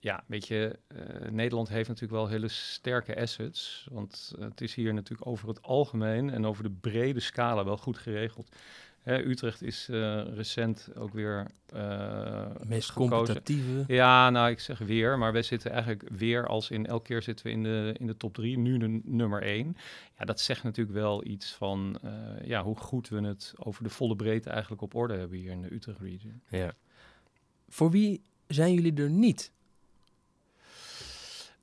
ja, 0.00 0.24
weet 0.26 0.46
je, 0.46 0.78
eh, 0.86 1.30
Nederland 1.30 1.68
heeft 1.68 1.88
natuurlijk 1.88 2.20
wel 2.20 2.28
hele 2.28 2.48
sterke 2.48 3.20
assets. 3.20 3.86
Want 3.90 4.34
eh, 4.38 4.44
het 4.44 4.60
is 4.60 4.74
hier 4.74 4.94
natuurlijk 4.94 5.28
over 5.28 5.48
het 5.48 5.62
algemeen 5.62 6.30
en 6.30 6.46
over 6.46 6.62
de 6.62 6.70
brede 6.70 7.20
scala 7.20 7.64
wel 7.64 7.76
goed 7.76 7.98
geregeld. 7.98 8.56
Hè, 9.00 9.24
Utrecht 9.24 9.62
is 9.62 9.88
eh, 9.88 10.22
recent 10.34 10.88
ook 10.96 11.12
weer 11.12 11.50
meest 12.66 12.92
competitieve. 12.92 13.84
Ja, 13.86 14.30
nou, 14.30 14.50
ik 14.50 14.60
zeg 14.60 14.78
weer, 14.78 15.18
maar 15.18 15.32
wij 15.32 15.42
zitten 15.42 15.70
eigenlijk 15.70 16.08
weer 16.08 16.46
als 16.46 16.70
in 16.70 16.86
elke 16.86 17.06
keer 17.06 17.22
zitten 17.22 17.46
we 17.46 17.52
in 17.52 17.62
de, 17.62 17.94
in 17.98 18.06
de 18.06 18.16
top 18.16 18.34
drie, 18.34 18.58
nu 18.58 18.78
de 18.78 19.00
nummer 19.04 19.42
één. 19.42 19.76
Ja, 20.18 20.24
dat 20.24 20.40
zegt 20.40 20.62
natuurlijk 20.62 20.96
wel 20.96 21.26
iets 21.26 21.52
van 21.52 21.98
ja, 22.44 22.62
hoe 22.62 22.76
goed 22.76 23.08
we 23.08 23.20
het 23.20 23.54
over 23.56 23.82
de 23.82 23.90
volle 23.90 24.16
breedte 24.16 24.50
eigenlijk 24.50 24.82
op 24.82 24.94
orde 24.94 25.16
hebben 25.16 25.38
hier 25.38 25.50
in 25.50 25.62
de 25.62 25.74
Utrecht 25.74 26.00
region. 26.00 26.42
Ja. 26.48 26.74
Voor 27.68 27.90
wie 27.90 28.22
zijn 28.46 28.74
jullie 28.74 28.94
er 28.94 29.10
niet? 29.10 29.52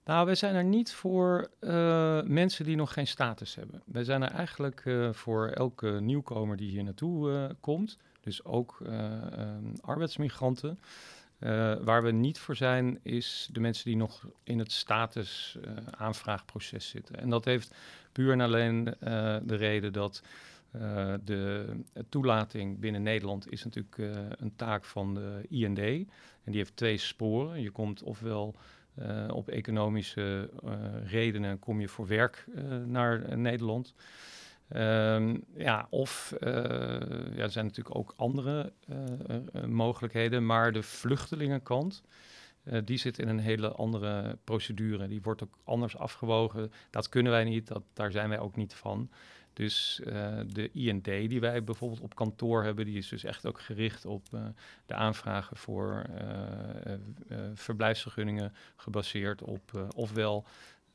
Nou, 0.08 0.26
wij 0.26 0.36
zijn 0.36 0.56
er 0.56 0.64
niet 0.64 0.94
voor 0.94 1.50
uh, 1.60 2.22
mensen 2.24 2.66
die 2.66 2.76
nog 2.76 2.94
geen 2.94 3.08
status 3.08 3.56
hebben. 3.56 3.82
Wij 3.86 4.04
zijn 4.04 4.24
er 4.24 4.32
eigenlijk 4.32 4.86
uh, 4.86 5.14
voor 5.14 5.48
elke 5.48 6.00
nieuwkomer 6.02 6.58
die 6.58 6.70
hier 6.70 6.84
naartoe 6.84 7.32
uh, 7.32 7.46
komt. 7.60 7.98
Dus 8.22 8.44
ook 8.44 8.82
arbeidsmigranten. 9.82 10.80
waar 11.84 12.04
we 12.04 12.12
niet 12.12 12.40
voor 12.40 12.56
zijn, 12.56 13.00
is 13.04 13.50
de 13.52 13.60
mensen 13.60 13.86
die 13.86 13.96
nog 13.96 14.28
in 14.44 14.60
het 14.60 14.72
status 14.72 15.58
aanvraagproces 15.92 16.90
zitten. 16.90 17.16
En 17.16 17.30
dat 17.30 17.46
heeft 17.46 17.76
puur 18.12 18.32
en 18.32 18.42
alleen 18.42 18.84
de 19.44 19.56
reden 19.56 19.94
dat 19.94 20.22
de 21.24 21.66
toelating 22.10 22.80
binnen 22.80 23.04
Nederland 23.04 23.52
is 23.52 23.64
natuurlijk 23.64 23.98
een 24.40 24.56
taak 24.56 24.86
van 24.86 25.14
de 25.14 25.46
IND. 25.50 25.80
En 25.80 26.08
die 26.44 26.58
heeft 26.58 26.76
twee 26.76 26.98
sporen. 26.98 27.62
Je 27.62 27.72
komt 27.72 28.04
ofwel 28.04 28.56
uh, 29.00 29.28
op 29.32 29.48
economische 29.48 30.50
uh, 30.66 30.72
redenen 31.06 31.60
kom 31.60 31.82
je 31.82 31.88
voor 31.88 32.08
werk 32.08 32.46
uh, 32.56 32.78
naar 32.86 33.38
Nederland. 33.38 33.94
Ehm, 34.68 35.38
ja, 35.56 35.88
of 35.90 36.32
eh, 36.40 36.52
ja, 37.36 37.44
er 37.44 37.52
zijn 37.52 37.66
natuurlijk 37.66 37.96
ook 37.96 38.14
andere 38.16 38.72
eh, 38.88 38.98
eh, 39.54 39.64
mogelijkheden, 39.64 40.46
maar 40.46 40.72
de 40.72 40.84
vluchtelingenkant, 40.84 42.04
eh, 42.64 42.80
die 42.86 42.98
zit 42.98 43.20
in 43.20 43.28
een 43.28 43.40
hele 43.40 43.72
andere 43.72 44.38
procedure. 44.44 45.08
Die 45.08 45.22
wordt 45.22 45.44
ook 45.44 45.58
anders 45.64 45.98
afgewogen. 45.98 46.72
Dat 46.90 47.10
kunnen 47.10 47.32
wij 47.32 47.44
niet, 47.44 47.68
dat, 47.68 47.84
daar 47.94 48.12
zijn 48.12 48.30
wij 48.30 48.40
ook 48.40 48.56
niet 48.56 48.74
van. 48.74 49.10
Dus 49.58 50.02
eh, 50.06 50.38
de 50.48 50.72
IND 50.72 51.04
die 51.04 51.40
wij 51.40 51.64
bijvoorbeeld 51.64 52.02
op 52.02 52.16
kantoor 52.16 52.64
hebben, 52.64 52.86
die 52.86 52.98
is 52.98 53.10
dus 53.10 53.24
echt 53.24 53.46
ook 53.46 53.60
gericht 53.60 54.06
op 54.06 54.28
eh, 54.32 54.46
de 54.86 54.94
aanvragen 54.94 55.58
voor 55.58 56.06
eh, 56.18 57.38
verblijfsvergunningen 57.54 58.54
gebaseerd 58.76 59.42
op 59.42 59.92
ofwel 59.96 60.46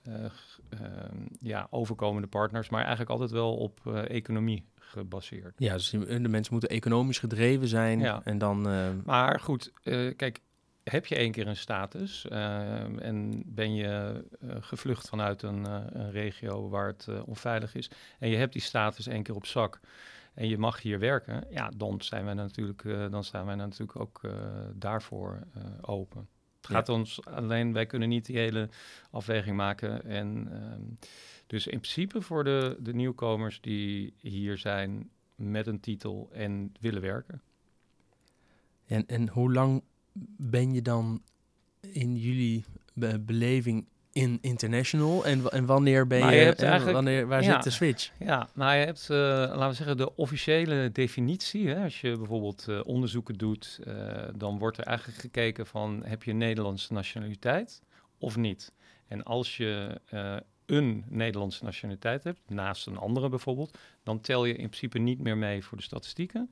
eh, 0.02 0.24
ehm, 0.68 1.16
ja, 1.40 1.66
overkomende 1.70 2.28
partners, 2.28 2.68
maar 2.68 2.80
eigenlijk 2.80 3.10
altijd 3.10 3.30
wel 3.30 3.56
op 3.56 3.86
economie 4.08 4.64
gebaseerd. 4.74 5.54
Ja, 5.56 5.72
dus 5.72 5.90
de 5.90 6.28
mensen 6.28 6.52
moeten 6.52 6.70
economisch 6.70 7.18
gedreven 7.18 7.68
zijn. 7.68 7.98
Ja. 7.98 8.20
En 8.24 8.38
dan... 8.38 8.60
Maar 9.04 9.40
goed, 9.40 9.72
kijk, 10.16 10.40
heb 10.84 11.06
je 11.06 11.14
één 11.14 11.32
keer 11.32 11.46
een 11.46 11.56
status 11.56 12.28
eh, 12.28 13.04
en 13.04 13.42
ben 13.46 13.74
je 13.74 14.24
eh, 14.40 14.56
gevlucht 14.60 15.08
vanuit 15.08 15.42
een, 15.42 15.66
eh, 15.66 15.80
een 15.86 16.10
regio 16.10 16.68
waar 16.68 16.86
het 16.86 17.08
onveilig 17.24 17.74
is 17.74 17.90
en 18.18 18.28
je 18.28 18.36
hebt 18.36 18.52
die 18.52 18.62
status 18.62 19.06
één 19.06 19.22
keer 19.22 19.34
op 19.34 19.46
zak 19.46 19.80
en 20.34 20.48
je 20.48 20.58
mag 20.58 20.82
hier 20.82 20.98
werken, 20.98 21.44
ja, 21.50 21.70
dan 21.76 22.02
zijn 22.02 22.24
wij 22.24 22.34
natuurlijk, 22.34 22.82
dan 23.10 23.24
staan 23.24 23.46
wij 23.46 23.54
natuurlijk 23.54 24.00
ook 24.00 24.20
daarvoor 24.74 25.38
open. 25.80 26.28
Het 26.56 26.70
Ja. 26.70 26.76
gaat 26.76 26.88
ons 26.88 27.24
alleen, 27.24 27.72
wij 27.72 27.86
kunnen 27.86 28.08
niet 28.08 28.26
die 28.26 28.38
hele 28.38 28.68
afweging 29.10 29.56
maken. 29.56 30.04
En 30.04 30.48
ehm, 30.52 30.80
dus 31.46 31.66
in 31.66 31.80
principe 31.80 32.22
voor 32.22 32.44
de, 32.44 32.76
de 32.80 32.94
nieuwkomers 32.94 33.60
die 33.60 34.14
hier 34.20 34.58
zijn 34.58 35.10
met 35.34 35.66
een 35.66 35.80
titel 35.80 36.28
en 36.32 36.72
willen 36.80 37.02
werken. 37.02 37.42
En, 38.86 39.06
en 39.06 39.28
hoe 39.28 39.52
lang 39.52 39.82
ben 40.36 40.72
je 40.72 40.82
dan 40.82 41.22
in 41.80 42.16
jullie 42.16 42.64
be- 42.94 43.18
beleving 43.18 43.86
in 44.12 44.38
international? 44.40 45.24
En, 45.24 45.50
en 45.50 45.66
wanneer 45.66 46.06
ben 46.06 46.18
je... 46.18 46.24
Maar 46.24 46.34
je 46.34 46.40
hebt 46.40 46.62
eh, 46.62 46.84
wanneer, 46.84 47.26
waar 47.26 47.42
ja. 47.42 47.52
zit 47.52 47.62
de 47.62 47.70
switch? 47.70 48.12
Ja, 48.18 48.48
nou 48.54 48.76
je 48.76 48.84
hebt, 48.84 49.10
eh, 49.10 49.16
laten 49.16 49.68
we 49.68 49.74
zeggen, 49.74 49.96
de 49.96 50.16
officiële 50.16 50.90
definitie. 50.92 51.68
Hè, 51.68 51.82
als 51.82 52.00
je 52.00 52.16
bijvoorbeeld 52.16 52.68
eh, 52.68 52.80
onderzoeken 52.84 53.34
doet, 53.34 53.80
dan 54.36 54.58
wordt 54.58 54.78
er 54.78 54.84
eigenlijk 54.84 55.18
gekeken 55.18 55.66
van 55.66 56.02
heb 56.04 56.22
je 56.22 56.30
een 56.30 56.38
Nederlandse 56.38 56.92
nationaliteit 56.92 57.82
of 58.18 58.36
niet. 58.36 58.72
En 59.08 59.22
als 59.22 59.56
je 59.56 60.00
een 60.66 61.04
Nederlandse 61.08 61.64
nationaliteit 61.64 62.24
hebt, 62.24 62.40
naast 62.48 62.86
een 62.86 62.96
andere 62.96 63.28
bijvoorbeeld, 63.28 63.78
dan 64.02 64.20
tel 64.20 64.44
je 64.44 64.52
in 64.52 64.68
principe 64.68 64.98
niet 64.98 65.18
meer 65.18 65.36
mee 65.36 65.64
voor 65.64 65.76
de 65.76 65.84
statistieken. 65.84 66.50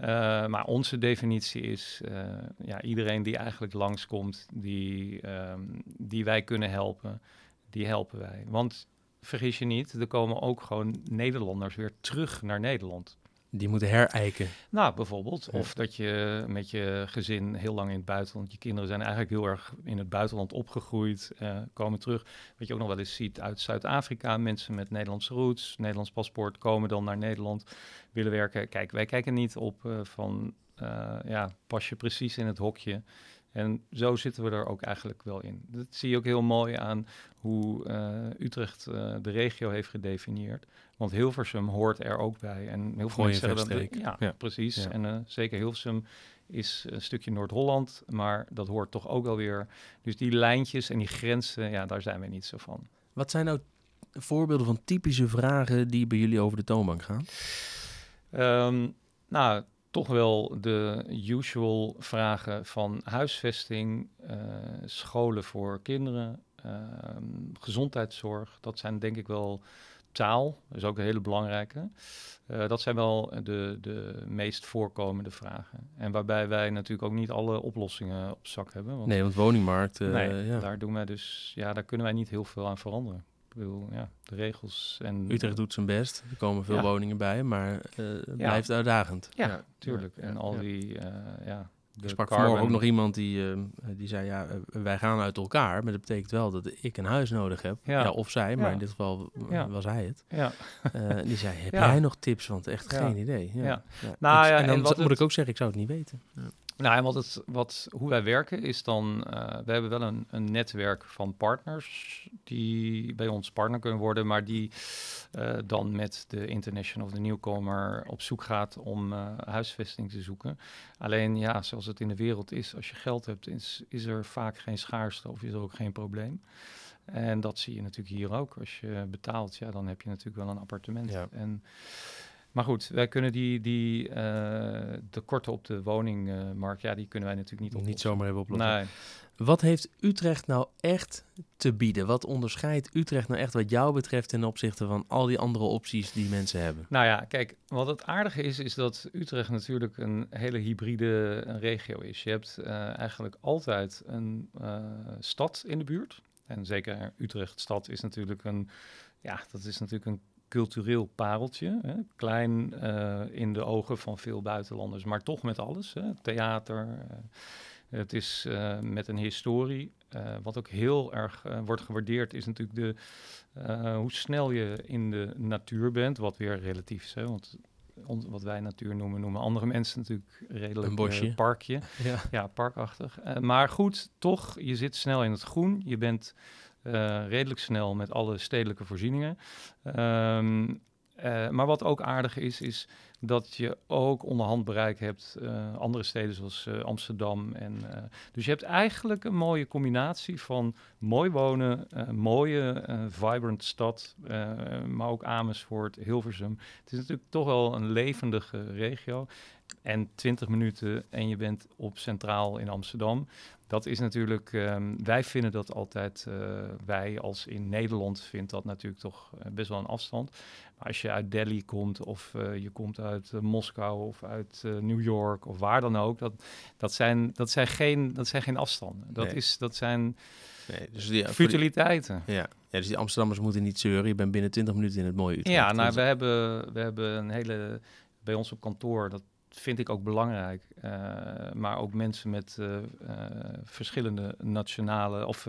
Eh, 0.00 0.46
maar 0.46 0.64
onze 0.64 0.98
definitie 0.98 1.62
is, 1.62 2.00
eh, 2.04 2.28
ja, 2.58 2.82
iedereen 2.82 3.22
die 3.22 3.36
eigenlijk 3.36 3.72
langskomt, 3.72 4.46
die, 4.54 5.20
ehm, 5.20 5.62
die 5.84 6.24
wij 6.24 6.42
kunnen 6.42 6.70
helpen, 6.70 7.22
die 7.70 7.86
helpen 7.86 8.18
wij. 8.18 8.44
Want 8.46 8.88
vergis 9.20 9.58
je 9.58 9.64
niet, 9.64 9.92
er 9.92 10.06
komen 10.06 10.42
ook 10.42 10.62
gewoon 10.62 11.00
Nederlanders 11.04 11.74
weer 11.74 11.92
terug 12.00 12.42
naar 12.42 12.60
Nederland. 12.60 13.18
Die 13.50 13.68
moeten 13.68 13.88
herijken. 13.88 14.48
Nou, 14.70 14.94
bijvoorbeeld. 14.94 15.50
Of 15.50 15.74
dat 15.74 15.94
je 15.94 16.44
met 16.48 16.70
je 16.70 17.04
gezin 17.06 17.54
heel 17.54 17.74
lang 17.74 17.90
in 17.90 17.96
het 17.96 18.04
buitenland, 18.04 18.52
je 18.52 18.58
kinderen 18.58 18.88
zijn 18.88 19.00
eigenlijk 19.00 19.30
heel 19.30 19.44
erg 19.44 19.74
in 19.84 19.98
het 19.98 20.08
buitenland 20.08 20.52
opgegroeid, 20.52 21.32
eh, 21.38 21.58
komen 21.72 21.98
terug. 21.98 22.26
Wat 22.58 22.68
je 22.68 22.72
ook 22.72 22.78
nog 22.78 22.88
wel 22.88 22.98
eens 22.98 23.14
ziet 23.14 23.40
uit 23.40 23.60
Zuid-Afrika, 23.60 24.36
mensen 24.36 24.74
met 24.74 24.90
Nederlandse 24.90 25.34
roots, 25.34 25.74
Nederlands 25.78 26.10
paspoort, 26.10 26.58
komen 26.58 26.88
dan 26.88 27.04
naar 27.04 27.16
Nederland, 27.16 27.64
willen 28.12 28.32
werken. 28.32 28.68
Kijk, 28.68 28.90
wij 28.90 29.06
kijken 29.06 29.34
niet 29.34 29.56
op 29.56 29.84
eh, 29.84 30.00
van, 30.02 30.54
eh, 30.74 31.18
ja, 31.24 31.50
pas 31.66 31.88
je 31.88 31.96
precies 31.96 32.38
in 32.38 32.46
het 32.46 32.58
hokje. 32.58 33.02
En 33.58 33.82
zo 33.92 34.16
zitten 34.16 34.44
we 34.44 34.50
er 34.50 34.66
ook 34.66 34.82
eigenlijk 34.82 35.22
wel 35.22 35.40
in. 35.40 35.62
Dat 35.66 35.86
zie 35.90 36.10
je 36.10 36.16
ook 36.16 36.24
heel 36.24 36.42
mooi 36.42 36.74
aan 36.74 37.06
hoe 37.36 37.84
eh, 37.84 38.46
Utrecht 38.46 38.86
eh, 38.86 39.14
de 39.22 39.30
regio 39.30 39.70
heeft 39.70 39.88
gedefinieerd. 39.88 40.66
Want 40.96 41.10
Hilversum 41.10 41.68
hoort 41.68 42.04
er 42.04 42.18
ook 42.18 42.38
bij. 42.38 42.68
En 42.68 42.94
heel 42.96 43.08
veel 43.08 43.24
mensen 43.24 43.48
en 43.48 43.58
zeggen 43.58 43.90
dat... 43.90 44.00
Ja, 44.00 44.16
Ja. 44.18 44.32
precies. 44.32 44.76
Ja. 44.76 44.90
En 44.90 45.04
eh, 45.04 45.16
zeker 45.26 45.58
Hilversum 45.58 46.04
is 46.46 46.86
een 46.88 47.02
stukje 47.02 47.30
Noord-Holland, 47.30 48.02
maar 48.06 48.46
dat 48.50 48.68
hoort 48.68 48.90
toch 48.90 49.08
ook 49.08 49.26
alweer. 49.26 49.66
Dus 50.02 50.16
die 50.16 50.32
lijntjes 50.32 50.90
en 50.90 50.98
die 50.98 51.06
grenzen, 51.06 51.70
ja, 51.70 51.86
daar 51.86 52.02
zijn 52.02 52.20
we 52.20 52.26
niet 52.26 52.44
zo 52.44 52.56
van. 52.56 52.88
Wat 53.12 53.30
zijn 53.30 53.44
nou 53.44 53.58
voorbeelden 54.12 54.66
van 54.66 54.80
typische 54.84 55.28
vragen 55.28 55.88
die 55.88 56.06
bij 56.06 56.18
jullie 56.18 56.40
over 56.40 56.56
de 56.56 56.64
toonbank 56.64 57.02
gaan? 57.02 57.24
Ehm, 58.30 58.88
nou, 59.28 59.62
toch 59.98 60.08
wel 60.16 60.56
de 60.60 61.04
usual 61.28 61.96
vragen 61.98 62.66
van 62.66 63.00
huisvesting, 63.04 64.08
eh, 64.26 64.36
scholen 64.84 65.44
voor 65.44 65.80
kinderen, 65.82 66.42
ehm, 66.62 67.22
gezondheidszorg. 67.60 68.58
Dat 68.60 68.78
zijn 68.78 68.98
denk 68.98 69.16
ik 69.16 69.26
wel 69.26 69.60
taal, 70.12 70.58
dat 70.68 70.78
is 70.78 70.84
ook 70.84 70.98
een 70.98 71.04
hele 71.04 71.20
belangrijke. 71.20 71.88
Eh, 72.46 72.68
dat 72.68 72.80
zijn 72.80 72.94
wel 72.94 73.32
de, 73.42 73.78
de 73.80 74.22
meest 74.26 74.66
voorkomende 74.66 75.30
vragen. 75.30 75.90
En 75.96 76.12
waarbij 76.12 76.48
wij 76.48 76.70
natuurlijk 76.70 77.08
ook 77.08 77.14
niet 77.14 77.30
alle 77.30 77.62
oplossingen 77.62 78.30
op 78.30 78.46
zak 78.46 78.72
hebben. 78.72 78.96
Want 78.96 79.08
Nee, 79.08 79.22
want 79.22 79.34
woningmarkt... 79.34 80.00
eh, 80.00 80.08
nee, 80.08 80.44
ja. 80.44 80.60
daar 80.60 80.78
doen 80.78 80.92
wij 80.92 81.04
dus, 81.04 81.52
ja, 81.54 81.72
daar 81.72 81.82
kunnen 81.84 82.06
wij 82.06 82.14
niet 82.14 82.28
heel 82.28 82.44
veel 82.44 82.66
aan 82.66 82.78
veranderen. 82.78 83.24
Bedoel, 83.58 83.88
ja, 83.92 84.08
de 84.22 84.34
regels 84.34 84.98
en... 85.02 85.26
Utrecht 85.30 85.56
doet 85.56 85.72
zijn 85.72 85.86
best. 85.86 86.22
Er 86.30 86.36
komen 86.36 86.64
veel 86.64 86.74
Ja. 86.76 86.82
woningen 86.82 87.16
bij, 87.16 87.42
maar 87.42 87.72
eh, 87.72 87.80
het 88.06 88.36
blijft 88.36 88.70
uitdagend. 88.70 89.28
Ja, 89.34 89.64
tuurlijk. 89.78 90.12
Ja, 90.16 90.22
en 90.22 90.36
al 90.36 90.54
ja. 90.54 90.60
die, 90.60 90.98
eh, 90.98 91.06
ja... 91.46 91.70
Ik 91.96 92.04
de 92.04 92.10
sprak 92.10 92.28
vanmorgen 92.28 92.60
ook 92.64 92.70
nog 92.70 92.82
iemand 92.82 93.14
die, 93.14 93.50
eh, 93.52 93.58
die 93.96 94.08
zei, 94.08 94.26
ja, 94.26 94.46
wij 94.66 94.98
gaan 94.98 95.20
uit 95.20 95.36
elkaar. 95.36 95.82
Maar 95.82 95.92
dat 95.92 96.00
betekent 96.00 96.30
wel 96.30 96.50
dat 96.50 96.70
ik 96.80 96.96
een 96.96 97.04
huis 97.04 97.30
nodig 97.30 97.62
heb. 97.62 97.76
Ja, 97.82 98.00
Ja. 98.02 98.10
of 98.10 98.30
zij, 98.30 98.56
maar 98.56 98.66
Ja. 98.66 98.72
in 98.72 98.78
dit 98.78 98.88
geval 98.90 99.30
Ja. 99.50 99.68
was 99.68 99.84
hij 99.84 100.04
het. 100.04 100.24
Ja, 100.28 100.52
Eh, 100.92 101.16
die 101.24 101.36
zei, 101.36 101.56
heb 101.64 101.72
Ja. 101.72 101.86
jij 101.90 102.00
nog 102.00 102.16
tips? 102.18 102.46
Want 102.46 102.66
echt 102.66 102.92
Ja. 102.92 102.98
geen 103.06 103.16
idee. 103.16 103.50
Ja. 103.54 103.62
Ja. 103.64 103.82
Ja. 104.00 104.14
Nou 104.18 104.44
Ik- 104.44 104.50
ja, 104.50 104.58
en 104.58 104.66
dan 104.66 104.76
en 104.76 104.82
wat 104.82 104.96
moet 104.96 105.08
het- 105.08 105.18
ik 105.18 105.24
ook 105.24 105.32
zeggen, 105.32 105.52
ik 105.52 105.58
zou 105.58 105.70
het 105.70 105.78
niet 105.78 105.88
weten. 105.88 106.20
Ja. 106.34 106.42
Nou 106.78 106.96
en 106.96 107.02
wat 107.02 107.14
het, 107.14 107.42
wat, 107.46 107.86
hoe 107.90 108.08
wij 108.08 108.22
werken 108.22 108.62
is 108.62 108.82
dan, 108.82 109.24
eh, 109.24 109.58
we 109.64 109.72
hebben 109.72 109.90
wel 109.90 110.02
een, 110.02 110.26
een 110.30 110.50
netwerk 110.50 111.04
van 111.04 111.36
partners 111.36 112.28
die 112.44 113.14
bij 113.14 113.26
ons 113.26 113.50
partner 113.50 113.80
kunnen 113.80 113.98
worden, 113.98 114.26
maar 114.26 114.44
die 114.44 114.70
eh, 115.30 115.58
dan 115.66 115.96
met 115.96 116.24
de 116.28 116.46
international 116.46 117.06
of 117.06 117.14
de 117.14 117.20
nieuwkomer 117.20 118.04
op 118.06 118.22
zoek 118.22 118.42
gaat 118.42 118.76
om 118.76 119.12
eh, 119.12 119.26
huisvesting 119.44 120.10
te 120.10 120.22
zoeken. 120.22 120.58
Alleen 120.98 121.36
ja, 121.36 121.62
zoals 121.62 121.86
het 121.86 122.00
in 122.00 122.08
de 122.08 122.16
wereld 122.16 122.52
is, 122.52 122.76
als 122.76 122.88
je 122.88 122.94
geld 122.94 123.26
hebt, 123.26 123.48
is, 123.48 123.82
is 123.88 124.04
er 124.04 124.24
vaak 124.24 124.58
geen 124.58 124.78
schaarste 124.78 125.28
of 125.28 125.42
is 125.42 125.52
er 125.52 125.60
ook 125.60 125.74
geen 125.74 125.92
probleem. 125.92 126.40
En 127.04 127.40
dat 127.40 127.58
zie 127.58 127.74
je 127.74 127.82
natuurlijk 127.82 128.16
hier 128.16 128.32
ook. 128.32 128.54
Als 128.58 128.80
je 128.80 129.06
betaalt, 129.08 129.56
ja, 129.56 129.70
dan 129.70 129.86
heb 129.86 130.02
je 130.02 130.08
natuurlijk 130.08 130.36
wel 130.36 130.48
een 130.48 130.58
appartement. 130.58 131.10
Ja. 131.10 131.28
En, 131.30 131.62
maar 132.58 132.66
goed, 132.66 132.88
wij 132.88 133.08
kunnen 133.08 133.32
die, 133.32 133.60
die 133.60 134.08
eh 134.08 134.98
tekorten 135.10 135.52
op 135.52 135.64
de 135.64 135.82
woningmarkt, 135.82 136.82
ja, 136.82 136.94
die 136.94 137.06
kunnen 137.06 137.28
wij 137.28 137.38
natuurlijk 137.38 137.62
niet 137.62 137.72
Niet 137.72 137.82
oplossen. 137.82 138.10
zomaar 138.10 138.28
even 138.28 138.40
oplossen. 138.40 138.68
Nee. 138.68 138.86
Wat 139.36 139.60
heeft 139.60 139.88
Utrecht 140.00 140.46
nou 140.46 140.66
echt 140.80 141.24
te 141.56 141.72
bieden? 141.72 142.06
Wat 142.06 142.24
onderscheidt 142.24 142.94
Utrecht 142.94 143.28
nou 143.28 143.40
echt 143.40 143.52
wat 143.52 143.70
jou 143.70 143.92
betreft 143.94 144.28
ten 144.28 144.44
opzichte 144.44 144.86
van 144.86 145.04
al 145.08 145.26
die 145.26 145.38
andere 145.38 145.64
opties 145.64 146.12
die 146.12 146.28
mensen 146.28 146.60
hebben? 146.60 146.86
Nou 146.88 147.06
ja, 147.06 147.24
kijk, 147.28 147.56
wat 147.66 147.86
het 147.86 148.04
aardige 148.04 148.42
is, 148.42 148.58
is 148.58 148.74
dat 148.74 149.08
Utrecht 149.12 149.50
natuurlijk 149.50 149.96
een 149.96 150.26
hele 150.30 150.58
hybride 150.58 151.38
regio 151.38 152.00
is. 152.00 152.22
Je 152.22 152.30
hebt 152.30 152.58
eh, 152.58 152.98
eigenlijk 152.98 153.36
altijd 153.40 154.02
een 154.06 154.50
eh, 154.60 154.84
stad 155.18 155.64
in 155.66 155.78
de 155.78 155.84
buurt. 155.84 156.22
En 156.46 156.66
zeker 156.66 157.12
Utrecht 157.16 157.60
stad 157.60 157.88
is 157.88 158.00
natuurlijk 158.00 158.44
een, 158.44 158.68
ja, 159.20 159.40
dat 159.50 159.64
is 159.64 159.78
natuurlijk 159.78 160.10
een 160.10 160.20
cultureel 160.48 161.04
pareltje. 161.14 161.78
Hè? 161.82 161.94
Klein 162.16 162.74
eh, 162.74 163.20
in 163.30 163.52
de 163.52 163.64
ogen 163.64 163.98
van 163.98 164.18
veel 164.18 164.42
buitenlanders, 164.42 165.04
maar 165.04 165.22
toch 165.22 165.42
met 165.42 165.58
alles. 165.58 165.94
Hè? 165.94 166.02
Theater. 166.22 166.88
eh, 167.10 167.16
het 167.88 168.12
is 168.12 168.44
eh, 168.48 168.78
met 168.80 169.08
een 169.08 169.16
historie. 169.18 169.92
Wat 170.42 170.58
ook 170.58 170.68
heel 170.68 171.12
erg 171.14 171.44
wordt 171.64 171.82
gewaardeerd, 171.82 172.34
is 172.34 172.46
natuurlijk 172.46 172.78
de, 172.78 172.94
hoe 173.96 174.12
snel 174.12 174.50
je 174.50 174.82
in 174.86 175.10
de 175.10 175.32
natuur 175.36 175.92
bent. 175.92 176.18
Wat 176.18 176.36
weer 176.36 176.58
relatief 176.60 177.04
is. 177.04 177.14
Hè? 177.14 177.24
Want 177.26 177.56
on- 178.06 178.24
wat 178.30 178.42
wij 178.42 178.60
natuur 178.60 178.96
noemen, 178.96 179.20
noemen 179.20 179.40
andere 179.40 179.66
mensen 179.66 179.98
natuurlijk 179.98 180.44
redelijk 180.48 180.88
Een 180.88 180.94
bosje. 180.94 181.34
parkje. 181.34 181.80
Ja. 182.02 182.20
Ja, 182.30 182.46
parkachtig. 182.46 183.18
Maar 183.40 183.68
goed, 183.68 184.10
toch, 184.18 184.56
je 184.60 184.76
zit 184.76 184.96
snel 184.96 185.24
in 185.24 185.30
het 185.30 185.42
groen. 185.42 185.82
Je 185.84 185.96
bent 185.98 186.34
redelijk 187.28 187.60
snel 187.60 187.94
met 187.94 188.12
alle 188.12 188.38
stedelijke 188.38 188.84
voorzieningen. 188.84 189.38
Ehm, 189.82 190.74
eh, 191.16 191.48
maar 191.48 191.66
wat 191.66 191.84
ook 191.84 192.02
aardig 192.02 192.36
is, 192.36 192.60
is 192.60 192.88
dat 193.20 193.54
je 193.54 193.76
ook 193.86 194.24
onderhandbereik 194.24 195.00
hebt 195.00 195.36
uh, 195.42 195.76
andere 195.76 196.04
steden 196.04 196.34
zoals 196.34 196.68
Amsterdam. 196.82 197.52
En, 197.52 197.80
dus 198.32 198.44
je 198.44 198.50
hebt 198.50 198.62
eigenlijk 198.62 199.24
een 199.24 199.34
mooie 199.34 199.68
combinatie 199.68 200.40
van 200.40 200.74
mooi 200.98 201.30
wonen, 201.30 201.86
mooie, 202.10 202.84
vibrant 203.08 203.64
stad, 203.64 204.16
maar 204.86 205.08
ook 205.08 205.24
Amersfoort, 205.24 205.96
Hilversum. 205.96 206.58
Het 206.80 206.92
is 206.92 206.98
natuurlijk 206.98 207.30
toch 207.30 207.44
wel 207.44 207.74
een 207.74 207.90
levendige 207.90 208.72
regio. 208.72 209.26
En 209.82 210.08
20 210.14 210.48
minuten 210.48 211.04
en 211.10 211.28
je 211.28 211.36
bent 211.36 211.66
op 211.76 211.98
Centraal 211.98 212.58
in 212.58 212.68
Amsterdam. 212.68 213.28
Dat 213.66 213.86
is 213.86 213.98
natuurlijk, 213.98 214.52
um, 214.52 215.04
wij 215.04 215.24
vinden 215.24 215.50
dat 215.52 215.72
altijd, 215.74 216.26
wij 216.86 217.18
als 217.20 217.46
in 217.46 217.68
Nederland 217.68 218.20
vindt 218.20 218.50
dat 218.50 218.64
natuurlijk 218.64 219.00
toch 219.02 219.30
best 219.52 219.68
wel 219.68 219.78
een 219.78 219.86
afstand. 219.86 220.30
Maar 220.78 220.86
als 220.86 221.00
je 221.02 221.10
uit 221.10 221.30
Delhi 221.30 221.64
komt 221.64 222.04
of 222.04 222.32
uh, 222.36 222.56
je 222.56 222.70
komt 222.70 223.00
uit 223.00 223.32
Moskou 223.40 224.06
of 224.06 224.24
uit 224.24 224.62
New 224.80 225.00
York 225.02 225.46
of 225.46 225.58
waar 225.58 225.80
dan 225.80 225.96
ook, 225.96 226.18
dat, 226.18 226.32
dat, 226.76 226.92
zijn, 226.92 227.30
dat, 227.34 227.50
zijn, 227.50 227.66
geen, 227.66 228.12
dat 228.14 228.26
zijn 228.28 228.42
geen 228.42 228.56
afstanden. 228.56 229.06
Dat, 229.12 229.26
Nee. 229.26 229.34
is, 229.34 229.58
dat 229.58 229.76
zijn 229.76 230.16
Nee, 230.68 230.88
dus 230.92 231.08
die, 231.08 231.28
futiliteiten. 231.28 232.22
Ja. 232.26 232.34
ja, 232.34 232.48
dus 232.78 232.86
die 232.86 232.96
Amsterdammers 232.98 233.40
moeten 233.40 233.62
niet 233.62 233.78
zeuren. 233.78 234.06
Je 234.08 234.14
bent 234.14 234.30
binnen 234.30 234.50
20 234.50 234.74
minuten 234.74 234.98
in 234.98 235.06
het 235.06 235.16
mooie 235.16 235.38
Utrecht. 235.38 235.56
Ja, 235.56 235.72
nou, 235.72 235.84
Dat- 235.86 235.94
we 235.94 236.00
hebben, 236.00 236.72
we 236.72 236.80
hebben 236.80 237.16
een 237.16 237.30
hele, 237.30 237.80
bij 238.24 238.34
ons 238.34 238.52
op 238.52 238.60
kantoor, 238.60 239.08
dat 239.10 239.22
vind 239.50 239.78
ik 239.78 239.88
ook 239.88 240.02
belangrijk, 240.02 240.62
eh, 240.80 240.92
maar 241.52 241.78
ook 241.78 241.94
mensen 241.94 242.30
met 242.30 242.56
eh, 242.60 242.76
eh, 242.76 242.82
verschillende 243.64 244.34
nationale 244.38 245.26
of 245.26 245.48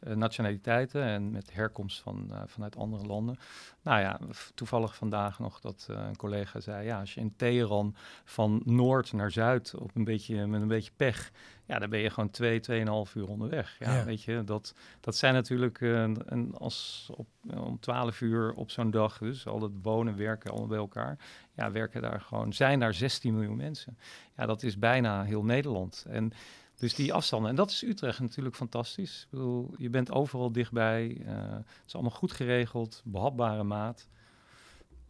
nationaliteiten 0.00 1.02
en 1.02 1.30
met 1.30 1.52
herkomst 1.52 2.00
van, 2.00 2.32
vanuit 2.46 2.76
andere 2.76 3.06
landen. 3.06 3.38
Nou 3.82 4.00
ja, 4.00 4.18
toevallig 4.54 4.96
vandaag 4.96 5.38
nog 5.38 5.60
dat 5.60 5.86
een 5.90 6.16
collega 6.16 6.60
zei, 6.60 6.86
ja, 6.86 7.00
als 7.00 7.14
je 7.14 7.20
in 7.20 7.36
Teheran 7.36 7.94
van 8.24 8.62
noord 8.64 9.12
naar 9.12 9.30
zuid 9.30 9.74
op 9.74 9.90
een 9.94 10.04
beetje, 10.04 10.46
met 10.46 10.60
een 10.60 10.68
beetje 10.68 10.92
pech, 10.96 11.30
ja, 11.66 11.78
dan 11.78 11.90
ben 11.90 11.98
je 11.98 12.10
gewoon 12.10 12.30
twee, 12.30 12.60
tweeënhalf 12.60 13.14
uur 13.14 13.28
onderweg. 13.28 13.76
Ja, 13.78 13.94
Ja. 13.96 14.04
weet 14.04 14.22
je, 14.22 14.42
dat, 14.44 14.74
dat 15.00 15.16
zijn 15.16 15.34
natuurlijk, 15.34 15.80
eh, 15.80 16.02
en 16.02 16.54
als 16.58 17.08
op, 17.16 17.26
om 17.56 17.78
twaalf 17.80 18.20
uur 18.20 18.52
op 18.52 18.70
zo'n 18.70 18.90
dag, 18.90 19.18
dus 19.18 19.46
al 19.46 19.60
het 19.62 19.72
wonen, 19.82 20.16
werken, 20.16 20.50
allemaal 20.50 20.68
bij 20.68 20.78
elkaar, 20.78 21.18
ja, 21.54 21.70
werken 21.70 22.02
daar 22.02 22.20
gewoon, 22.20 22.52
zijn 22.52 22.78
daar 22.80 22.94
16 22.94 23.34
miljoen 23.34 23.56
mensen. 23.56 23.98
Ja, 24.36 24.46
dat 24.46 24.62
is 24.62 24.78
bijna 24.78 25.22
heel 25.22 25.44
Nederland. 25.44 26.04
En 26.08 26.32
dus 26.78 26.94
die 26.94 27.12
afstanden, 27.14 27.50
en 27.50 27.56
dat 27.56 27.70
is 27.70 27.82
Utrecht 27.82 28.20
natuurlijk 28.20 28.56
fantastisch. 28.56 29.22
Ik 29.22 29.30
bedoel, 29.30 29.74
je 29.76 29.90
bent 29.90 30.12
overal 30.12 30.52
dichtbij, 30.52 31.22
eh, 31.26 31.34
het 31.52 31.86
is 31.86 31.94
allemaal 31.94 32.12
goed 32.12 32.32
geregeld, 32.32 33.02
behapbare 33.04 33.62
maat. 33.62 34.08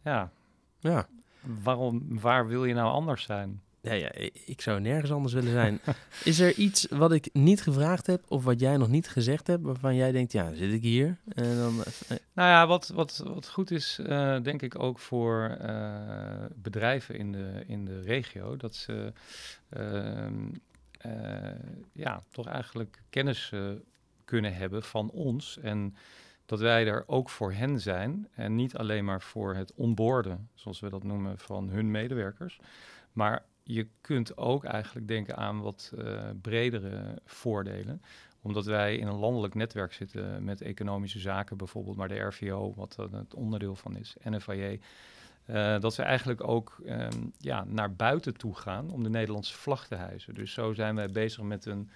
Ja, 0.03 0.31
Ja. 0.79 1.07
waarom, 1.63 2.19
waar 2.19 2.47
wil 2.47 2.65
je 2.65 2.73
nou 2.73 2.91
anders 2.91 3.23
zijn? 3.23 3.61
Ja, 3.85 3.93
ja, 3.93 4.11
ik 4.45 4.61
zou 4.61 4.79
nergens 4.79 5.11
anders 5.11 5.33
willen 5.33 5.51
zijn. 5.51 5.79
Is 6.23 6.39
er 6.39 6.53
iets 6.53 6.87
wat 6.89 7.11
ik 7.11 7.29
niet 7.33 7.61
gevraagd 7.61 8.07
heb 8.07 8.23
of 8.27 8.43
wat 8.43 8.59
jij 8.59 8.77
nog 8.77 8.89
niet 8.89 9.07
gezegd 9.07 9.47
hebt, 9.47 9.63
waarvan 9.63 9.95
jij 9.95 10.11
denkt, 10.11 10.31
ja, 10.31 10.53
zit 10.53 10.73
ik 10.73 10.81
hier? 10.81 11.17
En 11.35 11.57
dan, 11.57 11.83
eh, 12.07 12.17
Nou 12.33 12.49
ja, 12.49 12.67
wat, 12.67 12.87
wat, 12.87 13.23
wat 13.25 13.49
goed 13.49 13.71
is, 13.71 13.99
eh, 13.99 14.41
denk 14.41 14.61
ik 14.61 14.79
ook 14.79 14.99
voor 14.99 15.57
eh, 15.61 16.45
bedrijven 16.55 17.15
in 17.15 17.31
de, 17.31 17.63
in 17.67 17.85
de 17.85 18.01
regio, 18.01 18.57
dat 18.57 18.75
ze 18.75 19.13
ehm, 19.69 20.47
eh, 21.05 21.51
ja, 21.91 22.23
toch 22.31 22.47
eigenlijk 22.47 23.01
kennis 23.09 23.51
eh, 23.53 23.69
kunnen 24.25 24.55
hebben 24.55 24.83
van 24.83 25.09
ons 25.09 25.57
en 25.57 25.95
dat 26.45 26.59
wij 26.59 26.87
er 26.87 27.03
ook 27.07 27.29
voor 27.29 27.53
hen 27.53 27.79
zijn 27.79 28.27
en 28.33 28.55
niet 28.55 28.75
alleen 28.77 29.05
maar 29.05 29.21
voor 29.21 29.55
het 29.55 29.73
onboorden, 29.73 30.49
zoals 30.53 30.79
we 30.79 30.89
dat 30.89 31.03
noemen, 31.03 31.37
van 31.37 31.69
hun 31.69 31.91
medewerkers, 31.91 32.59
maar 33.11 33.45
je 33.67 33.87
kunt 34.01 34.37
ook 34.37 34.63
eigenlijk 34.63 35.07
denken 35.07 35.37
aan 35.37 35.61
wat 35.61 35.93
eh, 35.97 36.29
bredere 36.41 37.21
voordelen 37.25 38.01
omdat 38.45 38.65
wij 38.65 38.97
in 38.97 39.07
een 39.07 39.15
landelijk 39.15 39.53
netwerk 39.53 39.93
zitten 39.93 40.43
met 40.43 40.61
economische 40.61 41.19
zaken, 41.19 41.57
bijvoorbeeld, 41.57 41.97
maar 41.97 42.07
de 42.07 42.19
RVO, 42.19 42.73
wat 42.75 42.97
er 42.97 43.15
het 43.15 43.33
onderdeel 43.33 43.75
van 43.75 43.97
is, 43.97 44.15
NFIE. 44.23 44.79
eh, 45.45 45.79
dat 45.79 45.95
we 45.95 46.03
eigenlijk 46.03 46.47
ook 46.47 46.77
ehm, 46.85 47.27
ja, 47.37 47.63
naar 47.67 47.95
buiten 47.95 48.37
toe 48.37 48.55
gaan 48.55 48.89
om 48.89 49.03
de 49.03 49.09
Nederlandse 49.09 49.53
vlag 49.53 49.87
te 49.87 49.95
hijsen. 49.95 50.33
Dus 50.33 50.53
zo 50.53 50.73
zijn 50.73 50.95
wij 50.95 51.09
bezig 51.09 51.43
met 51.43 51.65
een, 51.65 51.89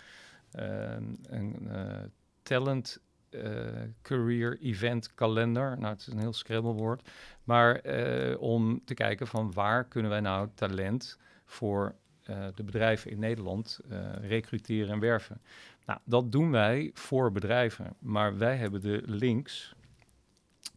ehm, 0.52 1.04
een 1.24 1.68
eh, 1.70 2.04
talent 2.44 3.00
career 4.02 4.60
event 4.62 5.14
kalender. 5.14 5.78
Nou, 5.80 5.94
het 5.94 6.02
is 6.02 6.08
een 6.08 6.20
heel 6.20 6.34
scrabblewoord. 6.34 7.10
Maar 7.44 7.76
eh, 7.76 8.42
om 8.42 8.82
te 8.86 8.94
kijken 8.94 9.28
van 9.28 9.54
waar 9.54 9.86
kunnen 9.86 10.12
wij 10.12 10.20
nou 10.20 10.50
talent 10.54 11.20
voor 11.50 11.96
eh, 12.24 12.46
de 12.56 12.64
bedrijven 12.64 13.12
in 13.12 13.20
Nederland 13.20 13.80
eh, 13.90 14.14
recruteren 14.22 14.94
en 14.94 15.00
werven. 15.00 15.42
Nou, 15.86 16.00
dat 16.04 16.32
doen 16.32 16.52
wij 16.52 16.92
voor 16.94 17.32
bedrijven, 17.32 17.96
maar 18.00 18.38
wij 18.38 18.58
hebben 18.58 18.82
de 18.82 19.02
links 19.06 19.76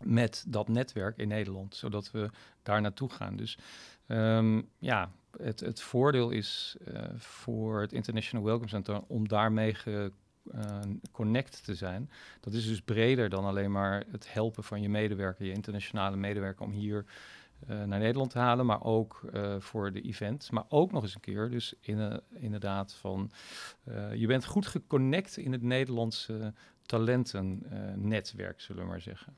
met 0.02 0.44
dat 0.48 0.68
netwerk 0.68 1.18
in 1.18 1.28
Nederland, 1.28 1.74
zodat 1.74 2.10
we 2.10 2.30
daar 2.62 2.80
naartoe 2.80 3.10
gaan. 3.10 3.36
Dus 3.36 3.58
ehm, 4.06 4.62
ja, 4.78 5.10
het, 5.36 5.60
het 5.60 5.80
voordeel 5.80 6.30
is 6.30 6.76
eh, 6.84 7.02
voor 7.16 7.80
het 7.80 7.92
International 7.92 8.44
Welcome 8.44 8.68
Center 8.68 9.00
om 9.06 9.28
daarmee 9.28 9.74
ge, 9.74 10.12
connect 11.12 11.64
te 11.64 11.74
zijn. 11.74 12.10
Dat 12.40 12.52
is 12.52 12.66
dus 12.66 12.82
breder 12.82 13.28
dan 13.28 13.44
alleen 13.44 13.72
maar 13.72 14.04
het 14.10 14.32
helpen 14.32 14.64
van 14.64 14.82
je 14.82 14.88
medewerker, 14.88 15.46
je 15.46 15.52
internationale 15.52 16.16
medewerker, 16.16 16.64
om 16.64 16.72
hier 16.72 17.04
naar 17.66 17.98
Nederland 17.98 18.30
te 18.30 18.38
halen, 18.38 18.66
maar 18.66 18.82
ook 18.84 19.22
eh, 19.32 19.54
voor 19.58 19.92
de 19.92 20.00
events. 20.00 20.50
Maar 20.50 20.64
ook 20.68 20.92
nog 20.92 21.02
eens 21.02 21.14
een 21.14 21.20
keer, 21.20 21.50
dus 21.50 21.74
in, 21.80 21.98
eh, 22.00 22.16
inderdaad 22.42 22.94
van, 22.94 23.30
eh, 23.84 24.14
je 24.14 24.26
bent 24.26 24.44
goed 24.44 24.66
geconnect 24.66 25.36
in 25.36 25.52
het 25.52 25.62
Nederlandse 25.62 26.52
talentennetwerk, 26.82 28.60
zullen 28.60 28.82
we 28.82 28.88
maar 28.88 29.00
zeggen. 29.00 29.36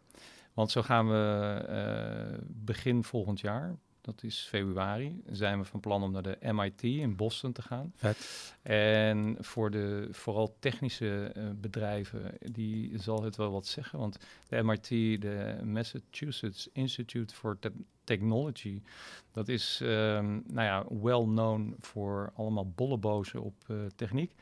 Want 0.54 0.70
zo 0.70 0.82
gaan 0.82 1.08
we 1.08 1.54
eh, 1.68 2.38
begin 2.48 3.04
volgend 3.04 3.40
jaar, 3.40 3.76
dat 4.00 4.22
is 4.22 4.46
februari, 4.48 5.22
zijn 5.30 5.58
we 5.58 5.64
van 5.64 5.80
plan 5.80 6.02
om 6.02 6.12
naar 6.12 6.22
de 6.22 6.38
MIT 6.40 6.82
in 6.82 7.16
Boston 7.16 7.52
te 7.52 7.62
gaan. 7.62 7.92
Vet. 7.96 8.54
En 8.62 9.37
voor 9.40 9.70
de 9.70 10.08
vooral 10.10 10.56
technische 10.58 11.30
eh, 11.34 11.44
bedrijven, 11.56 12.34
die 12.52 12.98
zal 12.98 13.22
het 13.22 13.37
wel 13.37 13.50
wat 13.52 13.66
zeggen. 13.66 13.98
Want 13.98 14.18
de 14.48 14.62
MIT, 14.62 14.88
de 15.22 15.60
Massachusetts 15.64 16.68
Institute 16.72 17.34
for 17.34 17.58
Te- 17.58 17.72
Technology, 18.04 18.82
dat 19.32 19.48
is 19.48 19.80
ehm, 19.82 20.40
nou 20.46 20.66
ja, 20.66 20.84
well 20.88 21.22
known 21.22 21.76
voor 21.80 22.32
allemaal 22.34 22.70
bollebozen 22.70 23.42
op 23.42 23.54
eh, 23.66 23.76
techniek. 23.96 24.34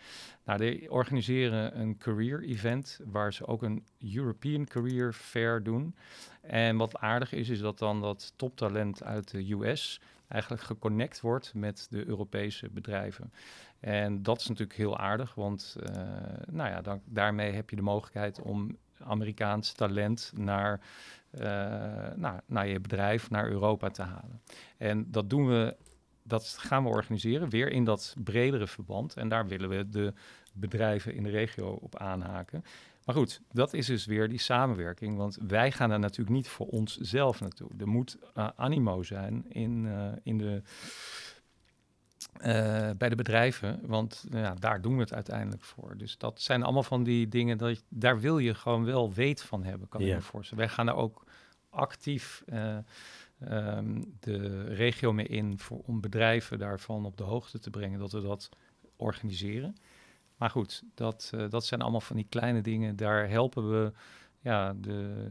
Nou, 0.45 0.59
die 0.59 0.91
organiseren 0.91 1.81
een 1.81 1.99
career 1.99 2.43
event 2.43 3.01
waar 3.05 3.33
ze 3.33 3.47
ook 3.47 3.63
een 3.63 3.85
European 4.15 4.67
Career 4.67 5.13
Fair 5.13 5.63
doen. 5.63 5.95
En 6.41 6.77
wat 6.77 6.99
aardig 6.99 7.33
is, 7.33 7.49
is 7.49 7.61
dat 7.61 7.79
dan 7.79 8.01
dat 8.01 8.33
toptalent 8.37 9.03
uit 9.03 9.31
de 9.31 9.53
US 9.53 10.01
eigenlijk 10.29 10.63
geconnect 10.63 11.21
wordt 11.21 11.55
met 11.55 11.87
de 11.91 12.07
Europese 12.07 12.71
bedrijven. 12.71 13.33
En 13.81 14.23
dat 14.23 14.41
is 14.41 14.49
natuurlijk 14.49 14.79
heel 14.79 14.99
aardig, 14.99 15.35
want 15.35 15.77
eh, 15.83 16.03
nou 16.51 16.71
ja, 16.71 17.01
daarmee 17.05 17.53
heb 17.53 17.71
je 17.71 17.77
de 17.77 17.83
mogelijkheid 17.83 18.41
om 18.41 18.77
Amerikaans 18.99 19.73
talent 19.73 20.33
naar, 20.35 20.81
eh, 21.33 21.47
nou, 22.15 22.41
naar 22.47 22.69
je 22.69 22.81
bedrijf, 22.81 23.31
naar 23.31 23.49
Europa 23.49 23.91
te 23.91 24.03
halen. 24.03 24.41
En 24.77 25.11
dat 25.11 25.31
doen 25.31 25.49
we, 25.49 25.77
dat 26.23 26.57
gaan 26.59 26.83
we 26.83 26.89
organiseren, 26.89 27.49
weer 27.49 27.71
in 27.71 27.85
dat 27.85 28.15
bredere 28.25 28.67
verband. 28.67 29.15
En 29.15 29.29
daar 29.29 29.47
willen 29.47 29.69
we 29.69 29.89
de 29.89 30.13
bedrijven 30.53 31.15
in 31.15 31.23
de 31.23 31.31
regio 31.31 31.71
op 31.71 31.97
aanhaken. 31.97 32.65
Maar 33.05 33.15
goed, 33.15 33.41
dat 33.53 33.73
is 33.73 33.87
dus 33.87 34.07
weer 34.07 34.29
die 34.29 34.39
samenwerking. 34.39 35.17
Want 35.17 35.39
wij 35.47 35.73
gaan 35.73 35.89
daar 35.89 35.99
natuurlijk 35.99 36.37
niet 36.37 36.49
voor 36.49 36.67
onszelf 36.67 37.41
naartoe. 37.41 37.71
Er 37.79 37.89
moet 37.89 38.19
eh, 38.35 38.49
animo 38.57 39.03
zijn 39.03 39.45
in, 39.49 39.87
eh, 39.87 40.13
in 40.23 40.39
de, 40.39 40.63
eh, 42.43 42.91
bij 42.99 43.09
de 43.09 43.15
bedrijven. 43.15 43.81
Want 43.87 44.25
ja, 44.31 44.55
daar 44.55 44.81
doen 44.81 44.95
we 44.95 45.01
het 45.01 45.13
uiteindelijk 45.15 45.63
voor. 45.65 45.97
Dus 45.97 46.19
dat 46.19 46.41
zijn 46.41 46.63
allemaal 46.63 46.83
van 46.83 47.03
die 47.03 47.29
dingen, 47.29 47.59
dat 47.59 47.77
je- 47.77 47.83
daar 47.89 48.21
wil 48.21 48.39
je 48.39 48.55
gewoon 48.55 48.85
wel 48.85 49.13
weet 49.13 49.43
van 49.43 49.65
hebben, 49.65 49.89
kan 49.89 50.01
ik 50.01 50.07
me 50.15 50.21
voorstellen. 50.23 50.65
Wij 50.65 50.73
gaan 50.73 50.87
daar 50.87 50.97
ook 50.97 51.25
actief 51.71 52.43
eh, 52.47 52.77
ehm, 53.41 54.03
de 54.21 54.65
regio 54.65 55.13
mee 55.13 55.27
in 55.27 55.59
voor, 55.59 55.81
om 55.87 56.01
bedrijven 56.01 56.59
daarvan 56.59 57.05
op 57.05 57.17
de 57.17 57.23
hoogte 57.25 57.59
te 57.59 57.71
brengen 57.71 57.99
dat 57.99 58.13
we 58.13 58.21
dat 58.21 58.49
organiseren. 58.97 59.77
Maar 60.37 60.51
goed, 60.51 60.83
dat, 60.95 61.31
eh, 61.35 61.45
dat 61.51 61.65
zijn 61.67 61.81
allemaal 61.83 62.01
van 62.01 62.17
die 62.17 62.27
kleine 62.29 62.61
dingen. 62.61 62.97
Daar 62.97 63.29
helpen 63.29 63.71
we 63.71 63.93
ja, 64.41 64.75
de 64.77 65.27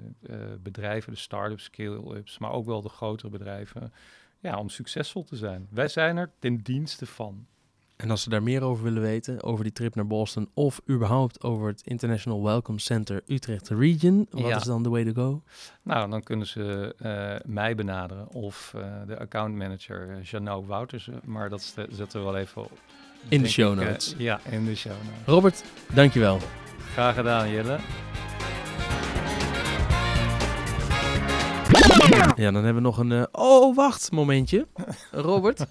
bedrijven, 0.61 1.11
de 1.13 1.19
start-ups, 1.19 1.63
scale-ups, 1.63 2.37
maar 2.37 2.51
ook 2.51 2.65
wel 2.65 2.81
de 2.81 2.89
grotere 2.89 3.29
bedrijven, 3.29 3.93
ja, 4.41 4.57
om 4.57 4.69
succesvol 4.69 5.23
te 5.23 5.35
zijn. 5.35 5.67
Wij 5.69 5.87
zijn 5.87 6.17
er 6.17 6.29
ten 6.39 6.57
dienste 6.57 7.05
van. 7.05 7.45
En 7.95 8.09
als 8.09 8.21
ze 8.23 8.29
daar 8.29 8.43
meer 8.43 8.61
over 8.61 8.83
willen 8.83 9.01
weten, 9.01 9.43
over 9.43 9.63
die 9.63 9.73
trip 9.73 9.95
naar 9.95 10.07
Boston 10.07 10.49
of 10.53 10.81
überhaupt 10.89 11.41
over 11.43 11.67
het 11.67 11.81
International 11.85 12.43
Welcome 12.43 12.79
Center 12.79 13.21
Utrecht 13.27 13.69
Region, 13.69 14.27
wat 14.31 14.41
Ja. 14.47 14.55
is 14.55 14.63
dan 14.63 14.83
the 14.83 14.89
way 14.89 15.03
to 15.03 15.13
go? 15.13 15.41
Nou, 15.83 16.09
dan 16.09 16.23
kunnen 16.23 16.47
ze 16.47 16.95
eh, 16.97 17.51
mij 17.51 17.75
benaderen 17.75 18.27
of 18.29 18.73
eh, 18.75 18.83
de 19.07 19.19
accountmanager 19.19 20.09
uh, 20.09 20.23
Janot 20.23 20.65
Wouters. 20.65 21.07
eh, 21.07 21.15
Maar 21.23 21.49
dat 21.49 21.61
zetten 21.89 22.19
we 22.19 22.25
wel 22.25 22.37
even 22.37 22.63
op. 22.63 22.79
In 23.27 23.41
de 23.41 23.49
show 23.49 23.73
ik, 23.73 23.79
eh, 23.79 23.87
notes. 23.87 24.15
ja, 24.17 24.39
in 24.49 24.65
de 24.65 24.75
show 24.75 24.91
notes. 24.91 25.25
Robert, 25.25 25.63
dankjewel. 25.93 26.39
Graag 26.93 27.15
gedaan, 27.15 27.49
Jelle. 27.49 27.79
Ja, 32.41 32.51
dan 32.51 32.63
hebben 32.63 32.83
we 32.83 32.89
nog 32.89 32.97
een... 32.97 33.11
eh, 33.11 33.23
oh, 33.31 33.75
wacht, 33.75 34.11
momentje. 34.11 34.67
Robert? 35.11 35.65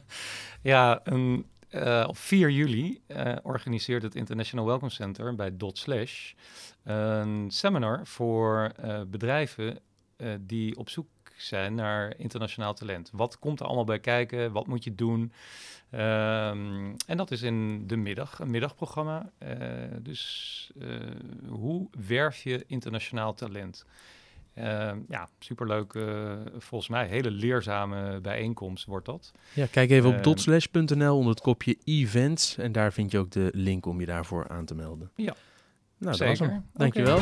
Ja, 0.62 1.00
een, 1.04 1.46
eh, 1.68 2.04
op 2.08 2.16
4 2.16 2.50
juli 2.50 3.00
eh, 3.06 3.36
organiseert 3.42 4.02
het 4.02 4.14
International 4.14 4.66
Welcome 4.66 4.90
Center 4.90 5.34
bij 5.34 5.56
Dot 5.56 5.78
Slash 5.78 6.32
een 6.84 7.50
seminar 7.50 8.06
voor 8.06 8.72
bedrijven 9.06 9.78
die 10.40 10.76
op 10.76 10.88
zoek 10.88 11.08
zijn 11.36 11.74
naar 11.74 12.14
internationaal 12.16 12.74
talent. 12.74 13.10
Wat 13.12 13.38
komt 13.38 13.60
er 13.60 13.66
allemaal 13.66 13.84
bij 13.84 14.00
kijken? 14.00 14.52
Wat 14.52 14.66
moet 14.66 14.84
je 14.84 14.94
doen? 14.94 15.32
Ehm, 15.90 16.94
en 17.06 17.16
dat 17.16 17.30
is 17.30 17.42
in 17.42 17.86
de 17.86 17.96
middag, 17.96 18.38
een 18.38 18.50
middagprogramma. 18.50 19.30
Dus 19.98 20.70
hoe 21.48 21.88
werf 22.06 22.42
je 22.42 22.64
internationaal 22.66 23.34
talent? 23.34 23.84
Ehm, 24.62 24.98
ja, 25.08 25.28
superleuk. 25.38 25.94
eh, 25.94 26.32
volgens 26.58 26.90
mij 26.90 27.06
hele 27.06 27.30
leerzame 27.30 28.20
bijeenkomst 28.20 28.86
wordt 28.86 29.06
dat. 29.06 29.32
Ja, 29.52 29.66
kijk 29.70 29.90
even 29.90 30.08
op 30.08 30.14
Ehm, 30.14 30.22
dotslash.nl 30.22 31.16
onder 31.16 31.30
het 31.32 31.40
kopje 31.40 31.76
events. 31.84 32.56
En 32.58 32.72
daar 32.72 32.92
vind 32.92 33.10
je 33.10 33.18
ook 33.18 33.30
de 33.30 33.50
link 33.54 33.86
om 33.86 34.00
je 34.00 34.06
daarvoor 34.06 34.48
aan 34.48 34.64
te 34.64 34.74
melden. 34.74 35.10
Ja, 35.16 35.24
nou, 35.24 35.34
dat 35.98 36.16
zeker. 36.16 36.38
was 36.38 36.48
hem. 36.48 36.64
Dankjewel. 36.72 37.18